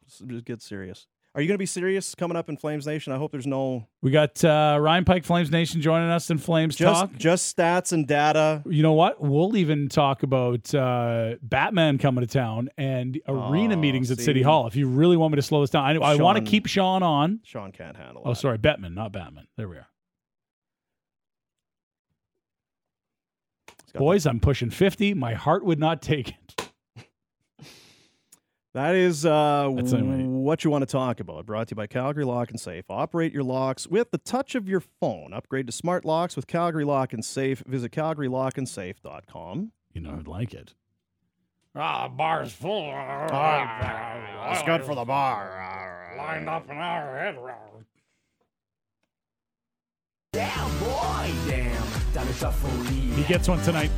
[0.07, 1.07] Just get serious.
[1.37, 3.13] Are you going to be serious coming up in Flames Nation?
[3.13, 6.75] I hope there's no We got uh, Ryan Pike, Flames Nation, joining us in Flames
[6.75, 7.15] just Talk.
[7.15, 8.63] just stats and data.
[8.65, 9.21] You know what?
[9.21, 14.41] We'll even talk about uh, Batman coming to town and arena Oh, meetings at City.
[14.41, 14.65] Hall.
[14.65, 17.03] If you really want me to slow this down, I, I want to keep Sean
[17.03, 17.39] on.
[17.43, 19.45] Sean can't handle Oh, sorry, Batman, not Batman.
[19.57, 19.87] There we are.
[23.93, 25.13] Boys, I'm pushing 50.
[25.13, 26.66] My heart would not take it.
[28.73, 31.45] That is uh, That's what you want to talk about.
[31.45, 32.85] Brought to you by Calgary Lock and Safe.
[32.89, 35.33] Operate your locks with the touch of your phone.
[35.33, 37.63] Upgrade to smart locks with Calgary Lock and Safe.
[37.65, 39.71] Visit calgarylockandsafe.com.
[39.93, 40.75] You know, I'd like it.
[41.75, 42.91] Ah, bar's full.
[42.91, 46.15] That's good for the bar.
[46.17, 47.37] Lined up an hour ahead.
[50.33, 53.13] Damn, boy, damn, down at Duffoli.
[53.15, 53.89] He gets one tonight.